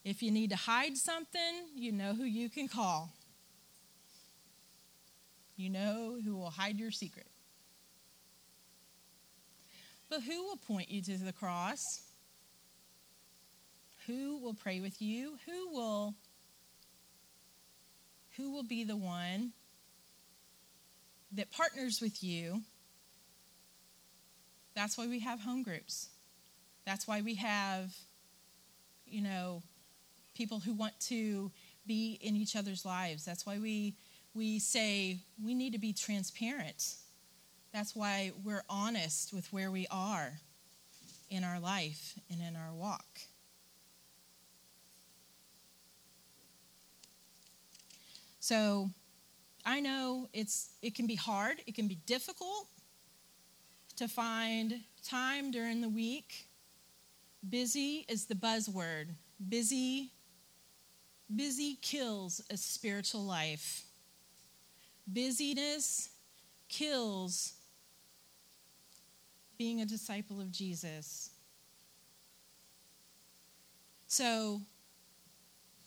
If 0.05 0.23
you 0.23 0.31
need 0.31 0.51
to 0.51 0.55
hide 0.55 0.95
something, 0.95 1.67
you 1.75 1.91
know 1.91 2.13
who 2.13 2.23
you 2.23 2.49
can 2.49 2.69
call. 2.69 3.11
You 5.55 5.69
know 5.69 6.17
who 6.23 6.35
will 6.35 6.49
hide 6.49 6.79
your 6.79 6.91
secret. 6.91 7.27
But 10.09 10.21
who 10.23 10.43
will 10.43 10.57
point 10.57 10.89
you 10.89 11.01
to 11.03 11.17
the 11.17 11.33
cross? 11.33 12.01
Who 14.07 14.39
will 14.39 14.53
pray 14.53 14.81
with 14.81 15.01
you? 15.01 15.37
Who 15.45 15.69
will 15.73 16.15
who 18.37 18.51
will 18.51 18.63
be 18.63 18.83
the 18.83 18.95
one 18.95 19.51
that 21.33 21.51
partners 21.51 22.01
with 22.01 22.23
you. 22.23 22.61
That's 24.75 24.97
why 24.97 25.07
we 25.07 25.19
have 25.19 25.41
home 25.41 25.63
groups. 25.63 26.09
That's 26.85 27.07
why 27.07 27.21
we 27.21 27.35
have, 27.35 27.93
you 29.05 29.21
know, 29.21 29.61
people 30.35 30.59
who 30.59 30.73
want 30.73 30.99
to 31.01 31.51
be 31.85 32.17
in 32.21 32.35
each 32.35 32.55
other's 32.55 32.85
lives. 32.85 33.25
That's 33.25 33.45
why 33.45 33.59
we 33.59 33.95
we 34.33 34.59
say 34.59 35.19
we 35.43 35.53
need 35.53 35.73
to 35.73 35.79
be 35.79 35.93
transparent. 35.93 36.95
That's 37.73 37.95
why 37.95 38.31
we're 38.43 38.63
honest 38.69 39.33
with 39.33 39.51
where 39.51 39.71
we 39.71 39.87
are 39.89 40.39
in 41.29 41.43
our 41.43 41.59
life 41.59 42.13
and 42.29 42.41
in 42.41 42.55
our 42.55 42.73
walk. 42.73 43.05
So 48.39 48.89
I 49.65 49.79
know 49.79 50.27
it's 50.33 50.71
it 50.81 50.95
can 50.95 51.07
be 51.07 51.15
hard, 51.15 51.61
it 51.67 51.75
can 51.75 51.87
be 51.87 51.99
difficult 52.05 52.67
to 53.97 54.07
find 54.07 54.81
time 55.03 55.51
during 55.51 55.81
the 55.81 55.89
week. 55.89 56.47
Busy 57.47 58.05
is 58.09 58.25
the 58.25 58.35
buzzword. 58.35 59.07
Busy 59.47 60.11
busy 61.33 61.77
kills 61.81 62.41
a 62.49 62.57
spiritual 62.57 63.23
life. 63.23 63.83
Busyness 65.07 66.09
kills 66.69 67.53
being 69.57 69.81
a 69.81 69.85
disciple 69.85 70.39
of 70.39 70.51
Jesus. 70.51 71.29
So 74.07 74.61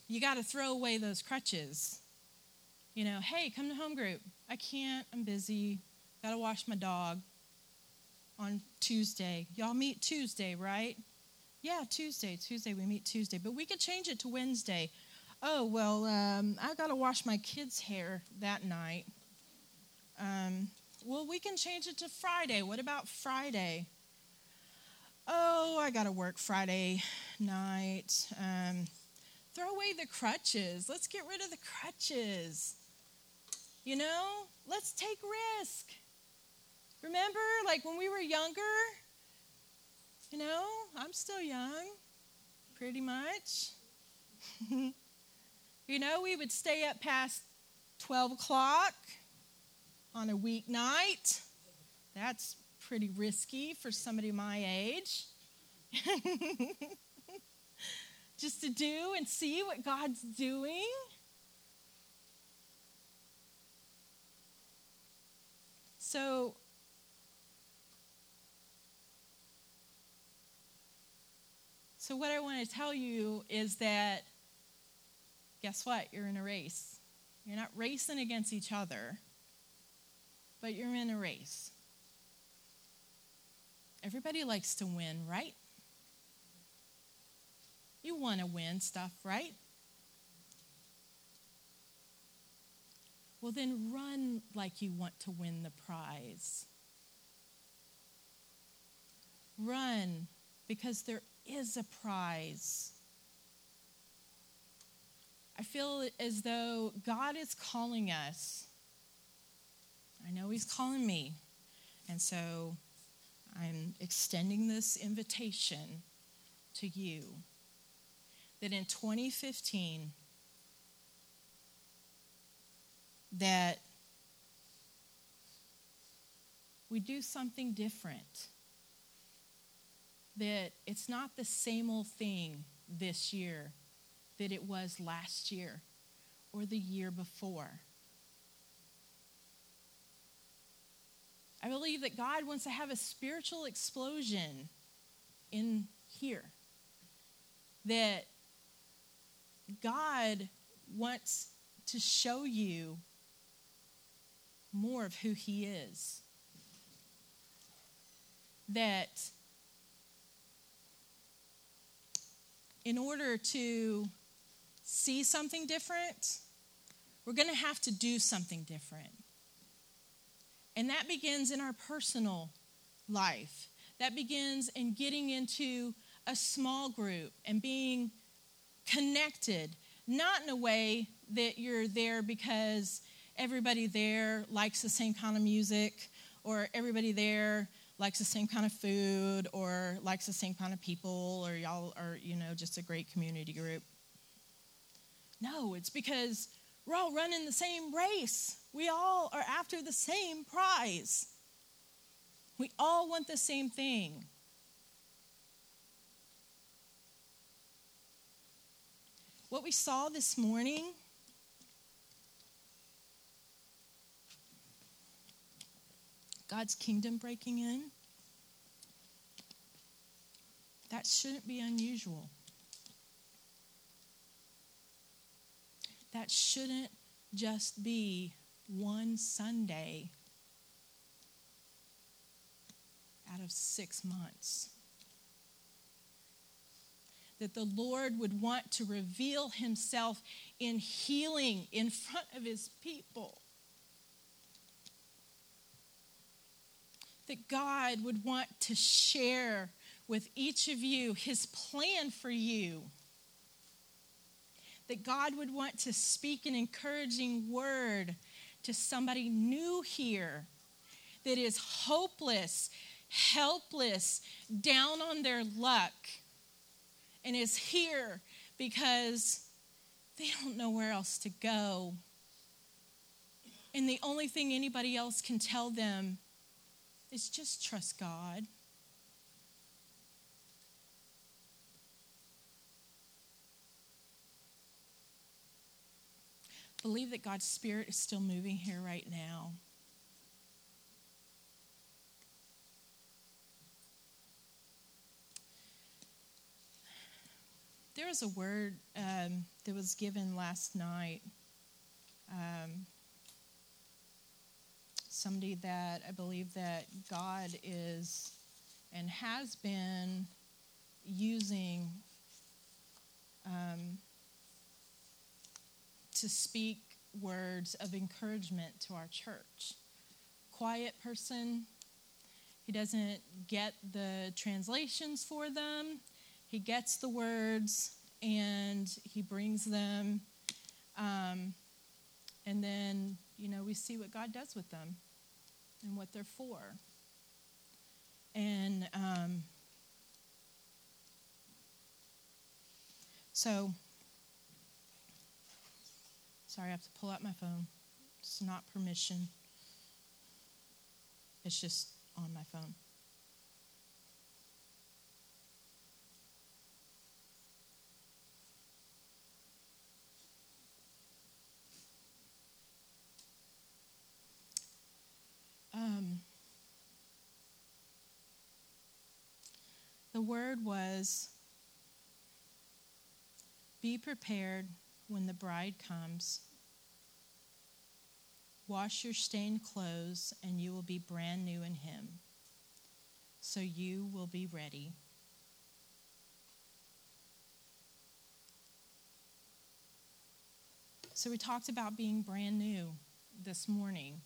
you 0.09 0.20
got 0.20 0.37
to 0.37 0.42
throw 0.42 0.72
away 0.72 0.98
those 0.98 1.22
crutches 1.22 2.00
you 2.94 3.05
know, 3.05 3.18
hey, 3.20 3.50
come 3.50 3.68
to 3.68 3.74
home 3.74 3.96
group. 3.96 4.20
I 4.48 4.57
can't, 4.57 5.05
I'm 5.12 5.24
busy. 5.24 5.81
Got 6.22 6.31
to 6.31 6.38
wash 6.38 6.68
my 6.68 6.77
dog 6.77 7.20
on 8.38 8.62
Tuesday. 8.79 9.48
Y'all 9.57 9.74
meet 9.74 10.00
Tuesday, 10.00 10.55
right? 10.55 10.96
Yeah, 11.62 11.81
Tuesday. 11.90 12.38
Tuesday, 12.40 12.72
we 12.72 12.87
meet 12.87 13.05
Tuesday. 13.05 13.38
But 13.42 13.55
we 13.55 13.66
could 13.66 13.81
change 13.81 14.07
it 14.07 14.20
to 14.20 14.29
Wednesday. 14.29 14.92
Oh, 15.46 15.66
well, 15.66 16.07
um, 16.07 16.57
I 16.59 16.74
got 16.74 16.87
to 16.87 16.94
wash 16.94 17.26
my 17.26 17.37
kids' 17.37 17.78
hair 17.78 18.22
that 18.40 18.64
night. 18.64 19.04
Um, 20.18 20.68
well, 21.04 21.26
we 21.28 21.38
can 21.38 21.59
change 21.59 21.87
it 21.87 21.98
to 21.98 22.09
Friday. 22.09 22.62
What 22.62 22.80
about 22.80 23.07
Friday? 23.07 23.85
Oh, 25.28 25.78
I 25.78 25.90
got 25.90 26.04
to 26.04 26.12
work 26.12 26.38
Friday 26.38 27.02
night. 27.38 28.26
Um, 28.40 28.87
throw 29.54 29.68
away 29.68 29.92
the 29.92 30.07
crutches. 30.07 30.88
Let's 30.88 31.09
get 31.09 31.24
rid 31.28 31.42
of 31.42 31.50
the 31.50 31.59
crutches. 31.59 32.76
You 33.84 33.97
know, 33.97 34.47
let's 34.66 34.92
take 34.92 35.18
risk. 35.61 35.90
Remember, 37.03 37.38
like 37.66 37.84
when 37.84 37.99
we 37.99 38.09
were 38.09 38.16
younger, 38.16 38.62
you 40.30 40.38
know, 40.38 40.64
I'm 40.97 41.12
still 41.12 41.42
young, 41.42 41.84
pretty 42.78 43.03
much. 43.03 43.72
you 45.87 45.99
know, 45.99 46.22
we 46.22 46.37
would 46.37 46.51
stay 46.51 46.87
up 46.89 47.01
past 47.01 47.43
12 48.01 48.32
o'clock 48.32 48.95
on 50.14 50.30
a 50.30 50.37
weeknight. 50.37 51.41
That's 52.14 52.57
pretty 52.89 53.11
risky 53.16 53.74
for 53.74 53.91
somebody 53.91 54.32
my 54.32 54.64
age. 54.66 55.24
Just 58.39 58.62
to 58.62 58.70
do 58.70 59.14
and 59.16 59.28
see 59.28 59.62
what 59.62 59.85
God's 59.85 60.20
doing. 60.20 60.82
So, 65.99 66.55
so 71.97 72.16
what 72.16 72.30
I 72.30 72.41
want 72.41 72.66
to 72.66 72.74
tell 72.74 72.95
you 72.95 73.45
is 73.49 73.76
that 73.76 74.22
guess 75.65 75.87
what? 75.87 76.09
You're 76.12 76.27
in 76.27 76.37
a 76.37 76.43
race. 76.43 76.99
You're 77.47 77.57
not 77.57 77.71
racing 77.75 78.19
against 78.19 78.53
each 78.53 78.71
other, 78.71 79.17
but 80.61 80.75
you're 80.75 80.95
in 80.95 81.09
a 81.09 81.17
race. 81.17 81.71
Everybody 84.03 84.45
likes 84.45 84.75
to 84.75 84.87
win, 84.87 85.27
right? 85.27 85.55
You 88.03 88.15
want 88.15 88.41
to 88.41 88.47
win 88.47 88.79
stuff, 88.79 89.12
right? 89.25 89.55
Well, 93.41 93.53
then 93.53 93.91
run 93.91 94.43
like 94.55 94.83
you 94.83 94.93
want 94.93 95.19
to 95.21 95.31
win 95.31 95.62
the 95.62 95.73
prize. 95.87 96.67
Run 99.57 100.27
because 100.69 101.05
there 101.05 101.23
is 101.47 101.79
a 101.79 101.85
prize. 102.03 102.93
I 105.59 105.62
feel 105.62 106.09
as 106.18 106.42
though 106.42 106.92
God 107.07 107.36
is 107.36 107.55
calling 107.55 108.11
us. 108.11 108.66
I 110.26 110.30
know 110.30 110.50
He's 110.50 110.64
calling 110.64 111.07
me. 111.07 111.34
And 112.09 112.20
so 112.20 112.76
I'm 113.59 113.94
extending 114.00 114.68
this 114.68 114.96
invitation 114.96 116.02
to 116.74 116.88
you 116.88 117.22
that 118.61 118.72
in 118.72 118.84
2015 118.84 120.11
that 123.38 123.78
we 126.90 127.00
do 127.00 127.20
something 127.20 127.72
different 127.72 128.48
that 130.36 130.72
it's 130.86 131.09
not 131.09 131.30
the 131.36 131.44
same 131.44 131.90
old 131.90 132.09
thing 132.09 132.64
this 132.88 133.32
year 133.32 133.72
that 134.45 134.53
it 134.53 134.68
was 134.68 135.01
last 135.01 135.51
year 135.51 135.80
or 136.53 136.66
the 136.66 136.76
year 136.76 137.11
before. 137.11 137.80
I 141.62 141.70
believe 141.70 142.03
that 142.03 142.14
God 142.14 142.47
wants 142.47 142.64
to 142.64 142.70
have 142.70 142.90
a 142.90 142.97
spiritual 142.97 143.64
explosion 143.64 144.68
in 145.51 145.86
here. 146.07 146.45
That 147.86 148.26
God 149.82 150.47
wants 150.95 151.49
to 151.86 151.99
show 151.99 152.45
you 152.45 152.99
more 154.74 155.07
of 155.07 155.14
who 155.16 155.32
He 155.32 155.64
is. 155.64 156.20
That 158.68 159.22
in 162.84 162.99
order 162.99 163.38
to 163.38 164.05
see 164.85 165.24
something 165.24 165.66
different, 165.66 166.39
we're 167.26 167.32
going 167.32 167.49
to 167.49 167.57
have 167.57 167.80
to 167.80 167.93
do 167.93 168.18
something 168.18 168.62
different. 168.62 169.11
And 170.76 170.91
that 170.91 171.09
begins 171.09 171.51
in 171.51 171.61
our 171.61 171.72
personal 171.89 172.51
life. 173.09 173.68
That 173.99 174.14
begins 174.14 174.68
in 174.70 174.93
getting 174.95 175.30
into 175.30 175.95
a 176.26 176.37
small 176.37 176.91
group 176.91 177.32
and 177.45 177.62
being 177.62 178.11
connected, 178.87 179.76
not 180.07 180.43
in 180.43 180.49
a 180.51 180.57
way 180.57 181.09
that 181.32 181.59
you're 181.59 181.89
there 181.89 182.22
because 182.22 183.01
everybody 183.37 183.87
there 183.87 184.45
likes 184.51 184.82
the 184.82 184.89
same 184.89 185.14
kind 185.14 185.37
of 185.37 185.43
music 185.43 186.11
or 186.43 186.68
everybody 186.74 187.12
there 187.12 187.68
likes 187.99 188.18
the 188.18 188.24
same 188.24 188.47
kind 188.47 188.66
of 188.66 188.72
food 188.72 189.47
or 189.53 189.99
likes 190.03 190.26
the 190.26 190.32
same 190.32 190.55
kind 190.55 190.72
of 190.72 190.80
people 190.80 191.45
or 191.47 191.55
y'all 191.55 191.95
are, 191.97 192.18
you 192.20 192.37
know, 192.37 192.53
just 192.55 192.76
a 192.76 192.82
great 192.82 193.11
community 193.12 193.53
group. 193.53 193.82
No, 195.41 195.74
it's 195.74 195.91
because 195.91 196.49
we're 196.87 196.97
all 196.97 197.14
running 197.14 197.45
the 197.45 197.53
same 197.53 197.95
race. 197.95 198.57
We 198.72 198.89
all 198.89 199.30
are 199.32 199.45
after 199.49 199.82
the 199.82 199.93
same 199.93 200.45
prize. 200.45 201.26
We 202.59 202.70
all 202.78 203.09
want 203.09 203.26
the 203.26 203.37
same 203.37 203.70
thing. 203.70 204.24
What 209.49 209.62
we 209.62 209.70
saw 209.70 210.09
this 210.09 210.37
morning 210.37 210.95
God's 216.55 216.76
kingdom 216.76 217.16
breaking 217.16 217.59
in, 217.59 217.91
that 220.91 221.05
shouldn't 221.05 221.49
be 221.49 221.59
unusual. 221.59 222.30
That 226.15 226.31
shouldn't 226.31 226.91
just 227.35 227.83
be 227.83 228.33
one 228.67 229.19
Sunday 229.19 230.12
out 233.33 233.41
of 233.41 233.53
six 233.53 234.03
months. 234.03 234.71
That 237.41 237.53
the 237.53 237.69
Lord 237.77 238.19
would 238.19 238.41
want 238.41 238.71
to 238.73 238.87
reveal 238.87 239.51
himself 239.51 240.23
in 240.59 240.79
healing 240.79 241.67
in 241.73 241.91
front 241.91 242.27
of 242.35 242.45
his 242.45 242.71
people. 242.83 243.43
that 247.27 247.49
God 247.49 248.05
would 248.05 248.25
want 248.25 248.49
to 248.61 248.75
share 248.75 249.71
with 250.07 250.29
each 250.35 250.69
of 250.69 250.79
you 250.79 251.15
his 251.15 251.47
plan 251.47 252.11
for 252.11 252.31
you. 252.31 252.83
That 254.89 255.03
God 255.03 255.37
would 255.37 255.53
want 255.53 255.78
to 255.80 255.93
speak 255.93 256.45
an 256.47 256.55
encouraging 256.55 257.51
word 257.51 258.16
to 258.64 258.74
somebody 258.74 259.28
new 259.28 259.82
here 259.82 260.47
that 261.24 261.39
is 261.39 261.59
hopeless, 261.59 262.70
helpless, 263.09 264.20
down 264.61 265.01
on 265.01 265.22
their 265.22 265.43
luck, 265.57 265.93
and 267.24 267.35
is 267.35 267.57
here 267.57 268.20
because 268.59 269.47
they 270.18 270.30
don't 270.43 270.57
know 270.57 270.70
where 270.70 270.93
else 270.93 271.18
to 271.18 271.28
go. 271.28 271.95
And 273.74 273.89
the 273.89 273.99
only 274.03 274.28
thing 274.28 274.53
anybody 274.53 274.97
else 274.97 275.20
can 275.20 275.39
tell 275.39 275.70
them 275.70 276.18
is 277.11 277.28
just 277.28 277.64
trust 277.64 277.99
God. 277.99 278.47
Believe 286.85 287.12
that 287.12 287.22
God's 287.22 287.47
Spirit 287.47 287.89
is 287.89 287.97
still 287.97 288.20
moving 288.20 288.57
here 288.57 288.78
right 288.85 289.07
now. 289.11 289.53
There 297.95 298.07
was 298.07 298.20
a 298.20 298.28
word 298.28 298.76
um, 298.99 299.47
that 299.64 299.74
was 299.74 299.95
given 299.95 300.37
last 300.37 300.76
night. 300.76 301.22
Um, 302.30 302.85
somebody 305.09 305.55
that 305.62 306.03
I 306.07 306.12
believe 306.12 306.53
that 306.53 306.85
God 307.09 307.49
is 307.62 308.32
and 308.93 309.09
has 309.09 309.57
been 309.57 310.26
using 311.03 311.89
um, 313.47 313.97
to 316.15 316.29
speak 316.29 316.79
words 317.21 317.75
of 317.75 317.95
encouragement 317.95 318.81
to 318.89 318.95
our 318.95 319.09
church. 319.11 319.75
Quiet 320.51 320.95
person, 321.03 321.65
he 322.67 322.73
doesn't 322.73 323.21
get 323.47 323.75
the 323.93 324.33
translations 324.37 325.25
for 325.25 325.51
them, 325.51 326.01
he 326.47 326.59
gets 326.59 326.97
the 326.97 327.09
words 327.09 327.97
and 328.23 328.89
he 329.05 329.23
brings 329.23 329.65
them. 329.65 330.21
Um, 330.97 331.55
and 332.47 332.62
then, 332.62 333.19
you 333.37 333.49
know, 333.49 333.62
we 333.65 333.75
see 333.75 333.97
what 333.97 334.11
God 334.11 334.33
does 334.33 334.55
with 334.55 334.71
them 334.71 334.97
and 335.83 335.97
what 335.97 336.12
they're 336.12 336.25
for. 336.25 336.77
And 338.35 338.89
um, 338.95 339.43
so, 343.33 343.73
sorry, 346.55 346.68
I 346.68 346.70
have 346.70 346.84
to 346.84 346.90
pull 347.00 347.11
out 347.11 347.20
my 347.20 347.32
phone. 347.32 347.66
It's 348.20 348.40
not 348.40 348.62
permission, 348.72 349.28
it's 351.44 351.61
just 351.61 351.88
on 352.16 352.32
my 352.32 352.42
phone. 352.44 352.74
Um, 365.74 366.20
the 370.12 370.22
word 370.22 370.64
was 370.64 371.30
be 373.82 373.98
prepared 373.98 374.68
when 375.09 375.26
the 375.26 375.34
bride 375.34 375.74
comes. 375.78 376.40
Wash 378.66 379.05
your 379.05 379.12
stained 379.12 379.62
clothes, 379.62 380.32
and 380.42 380.61
you 380.61 380.72
will 380.72 380.82
be 380.82 380.98
brand 380.98 381.44
new 381.44 381.62
in 381.62 381.74
Him. 381.74 382.20
so 383.40 383.61
you 383.61 384.07
will 384.07 384.26
be 384.26 384.46
ready. 384.46 384.94
So, 391.12 391.30
we 391.30 391.36
talked 391.36 391.68
about 391.68 391.96
being 391.96 392.22
brand 392.22 392.59
new 392.59 392.96
this 393.40 393.68
morning. 393.68 394.22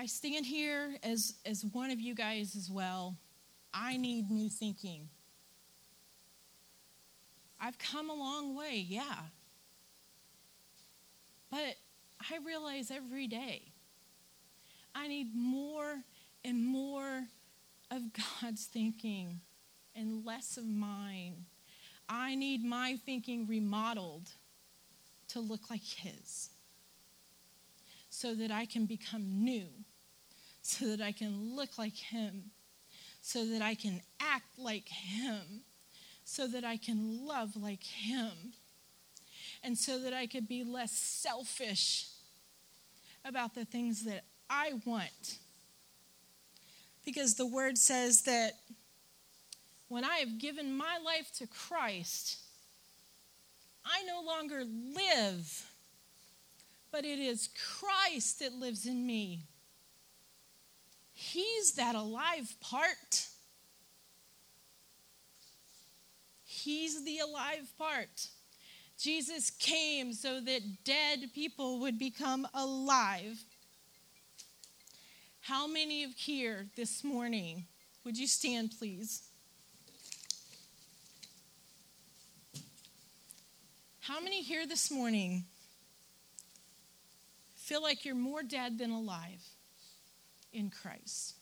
I 0.00 0.06
stand 0.06 0.46
here 0.46 0.96
as, 1.02 1.34
as 1.44 1.62
one 1.62 1.90
of 1.90 2.00
you 2.00 2.14
guys 2.14 2.56
as 2.56 2.70
well. 2.70 3.18
I 3.74 3.98
need 3.98 4.30
new 4.30 4.48
thinking. 4.48 5.10
I've 7.60 7.76
come 7.78 8.08
a 8.08 8.14
long 8.14 8.56
way, 8.56 8.86
yeah. 8.88 9.18
But 11.50 11.74
I 12.30 12.38
realize 12.46 12.90
every 12.90 13.26
day 13.26 13.72
I 14.94 15.06
need 15.06 15.36
more 15.36 15.96
and 16.46 16.64
more 16.64 17.24
of 17.90 18.00
God's 18.40 18.64
thinking 18.64 19.42
and 19.94 20.24
less 20.24 20.56
of 20.56 20.66
mine. 20.66 21.44
I 22.08 22.36
need 22.36 22.64
my 22.64 22.96
thinking 23.04 23.46
remodeled 23.46 24.30
to 25.28 25.40
look 25.40 25.68
like 25.68 25.84
His 25.84 26.48
so 28.08 28.34
that 28.34 28.50
I 28.50 28.64
can 28.64 28.86
become 28.86 29.44
new 29.44 29.68
so 30.62 30.96
that 30.96 31.00
I 31.00 31.12
can 31.12 31.56
look 31.56 31.78
like 31.78 31.96
Him, 31.96 32.50
so 33.20 33.44
that 33.46 33.62
I 33.62 33.74
can 33.74 34.00
act 34.20 34.58
like 34.58 34.88
Him, 34.88 35.62
so 36.24 36.46
that 36.46 36.64
I 36.64 36.76
can 36.76 37.26
love 37.26 37.56
like 37.56 37.82
Him, 37.82 38.52
and 39.62 39.76
so 39.76 39.98
that 40.00 40.12
I 40.12 40.26
could 40.26 40.48
be 40.48 40.64
less 40.64 40.92
selfish 40.92 42.06
about 43.24 43.54
the 43.54 43.64
things 43.64 44.04
that 44.04 44.24
I 44.48 44.80
want. 44.84 45.38
Because 47.04 47.34
the 47.34 47.46
word 47.46 47.78
says 47.78 48.22
that 48.22 48.52
when 49.88 50.04
I 50.04 50.18
have 50.18 50.38
given 50.38 50.76
my 50.76 50.98
life 51.04 51.32
to 51.38 51.46
Christ, 51.46 52.38
I 53.84 54.02
no 54.04 54.22
longer 54.22 54.64
live, 54.64 55.66
but 56.92 57.04
it 57.04 57.18
is 57.18 57.48
Christ 57.78 58.38
that 58.40 58.52
lives 58.52 58.86
in 58.86 59.06
me. 59.06 59.40
He's 61.22 61.72
that 61.72 61.94
alive 61.94 62.56
part. 62.62 63.26
He's 66.42 67.04
the 67.04 67.18
alive 67.18 67.70
part. 67.76 68.28
Jesus 68.98 69.50
came 69.50 70.14
so 70.14 70.40
that 70.40 70.82
dead 70.82 71.34
people 71.34 71.80
would 71.80 71.98
become 71.98 72.48
alive. 72.54 73.38
How 75.42 75.66
many 75.66 76.04
of 76.04 76.12
here 76.12 76.68
this 76.74 77.04
morning? 77.04 77.66
Would 78.04 78.16
you 78.16 78.26
stand, 78.26 78.72
please? 78.78 79.22
How 84.00 84.20
many 84.20 84.40
here 84.40 84.66
this 84.66 84.90
morning 84.90 85.44
feel 87.56 87.82
like 87.82 88.06
you're 88.06 88.14
more 88.14 88.42
dead 88.42 88.78
than 88.78 88.90
alive? 88.90 89.44
In 90.52 90.70
Christ. 90.70 91.34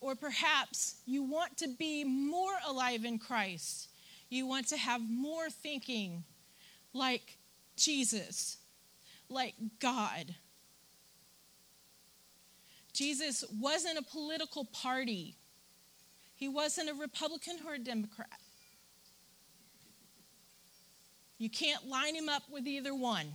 Or 0.00 0.14
perhaps 0.14 0.96
you 1.06 1.22
want 1.22 1.58
to 1.58 1.68
be 1.68 2.04
more 2.04 2.52
alive 2.66 3.04
in 3.04 3.18
Christ. 3.18 3.88
You 4.30 4.46
want 4.46 4.68
to 4.68 4.76
have 4.76 5.02
more 5.08 5.50
thinking 5.50 6.24
like 6.92 7.36
Jesus, 7.76 8.58
like 9.28 9.54
God. 9.78 10.34
Jesus 12.92 13.44
wasn't 13.60 13.98
a 13.98 14.02
political 14.02 14.64
party, 14.64 15.36
he 16.34 16.48
wasn't 16.48 16.88
a 16.88 16.94
Republican 16.94 17.56
or 17.66 17.74
a 17.74 17.78
Democrat. 17.78 18.40
You 21.38 21.48
can't 21.48 21.88
line 21.88 22.14
him 22.14 22.28
up 22.28 22.42
with 22.50 22.66
either 22.66 22.94
one. 22.94 23.34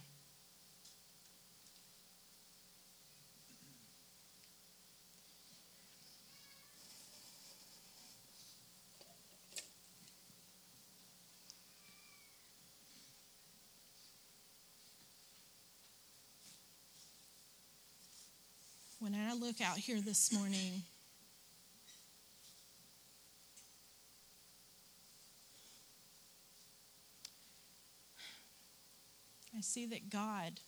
When 19.05 19.13
I 19.13 19.33
look 19.35 19.61
out 19.61 19.77
here 19.77 20.01
this 20.01 20.33
morning, 20.33 20.81
I 29.55 29.61
see 29.61 29.85
that 29.85 30.09
God 30.09 30.59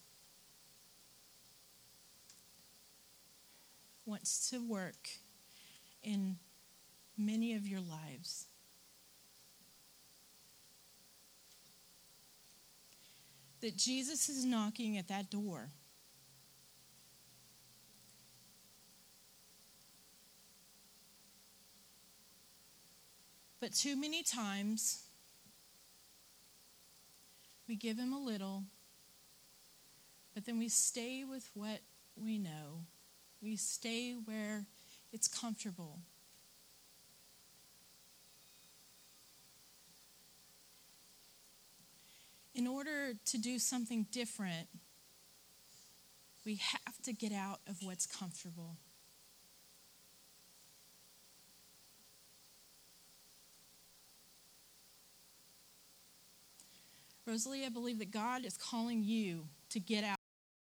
wants 4.06 4.52
to 4.52 4.60
work 4.60 5.10
in 6.04 6.36
many 7.18 7.56
of 7.56 7.66
your 7.66 7.82
lives. 7.82 8.46
That 13.62 13.76
Jesus 13.76 14.30
is 14.30 14.46
knocking 14.46 15.00
at 15.00 15.08
that 15.08 15.32
door. 15.32 15.72
But 23.60 23.74
too 23.74 23.96
many 23.96 24.22
times, 24.22 25.04
we 27.68 27.76
give 27.76 27.98
him 27.98 28.14
a 28.14 28.20
little, 28.20 28.64
but 30.34 30.46
then 30.46 30.60
we 30.60 30.70
stay 30.70 31.24
with 31.24 31.50
what 31.54 31.80
we 32.16 32.38
know. 32.38 32.86
We 33.42 33.56
stay 33.56 34.14
where 34.14 34.66
it's 35.12 35.28
comfortable. 35.28 36.00
In 42.54 42.68
order 42.68 43.14
to 43.26 43.38
do 43.38 43.60
something 43.60 44.08
different, 44.12 44.68
we 46.46 46.56
have 46.56 47.02
to 47.04 47.14
get 47.14 47.32
out 47.32 47.60
of 47.68 47.78
what's 47.84 48.06
comfortable. 48.06 48.78
Rosalie, 57.28 57.66
I 57.66 57.70
believe 57.70 58.00
that 58.00 58.12
God 58.12 58.46
is 58.46 58.56
calling 58.56 59.04
you 59.04 59.50
to 59.72 59.82
get 59.82 60.06
out 60.06 60.17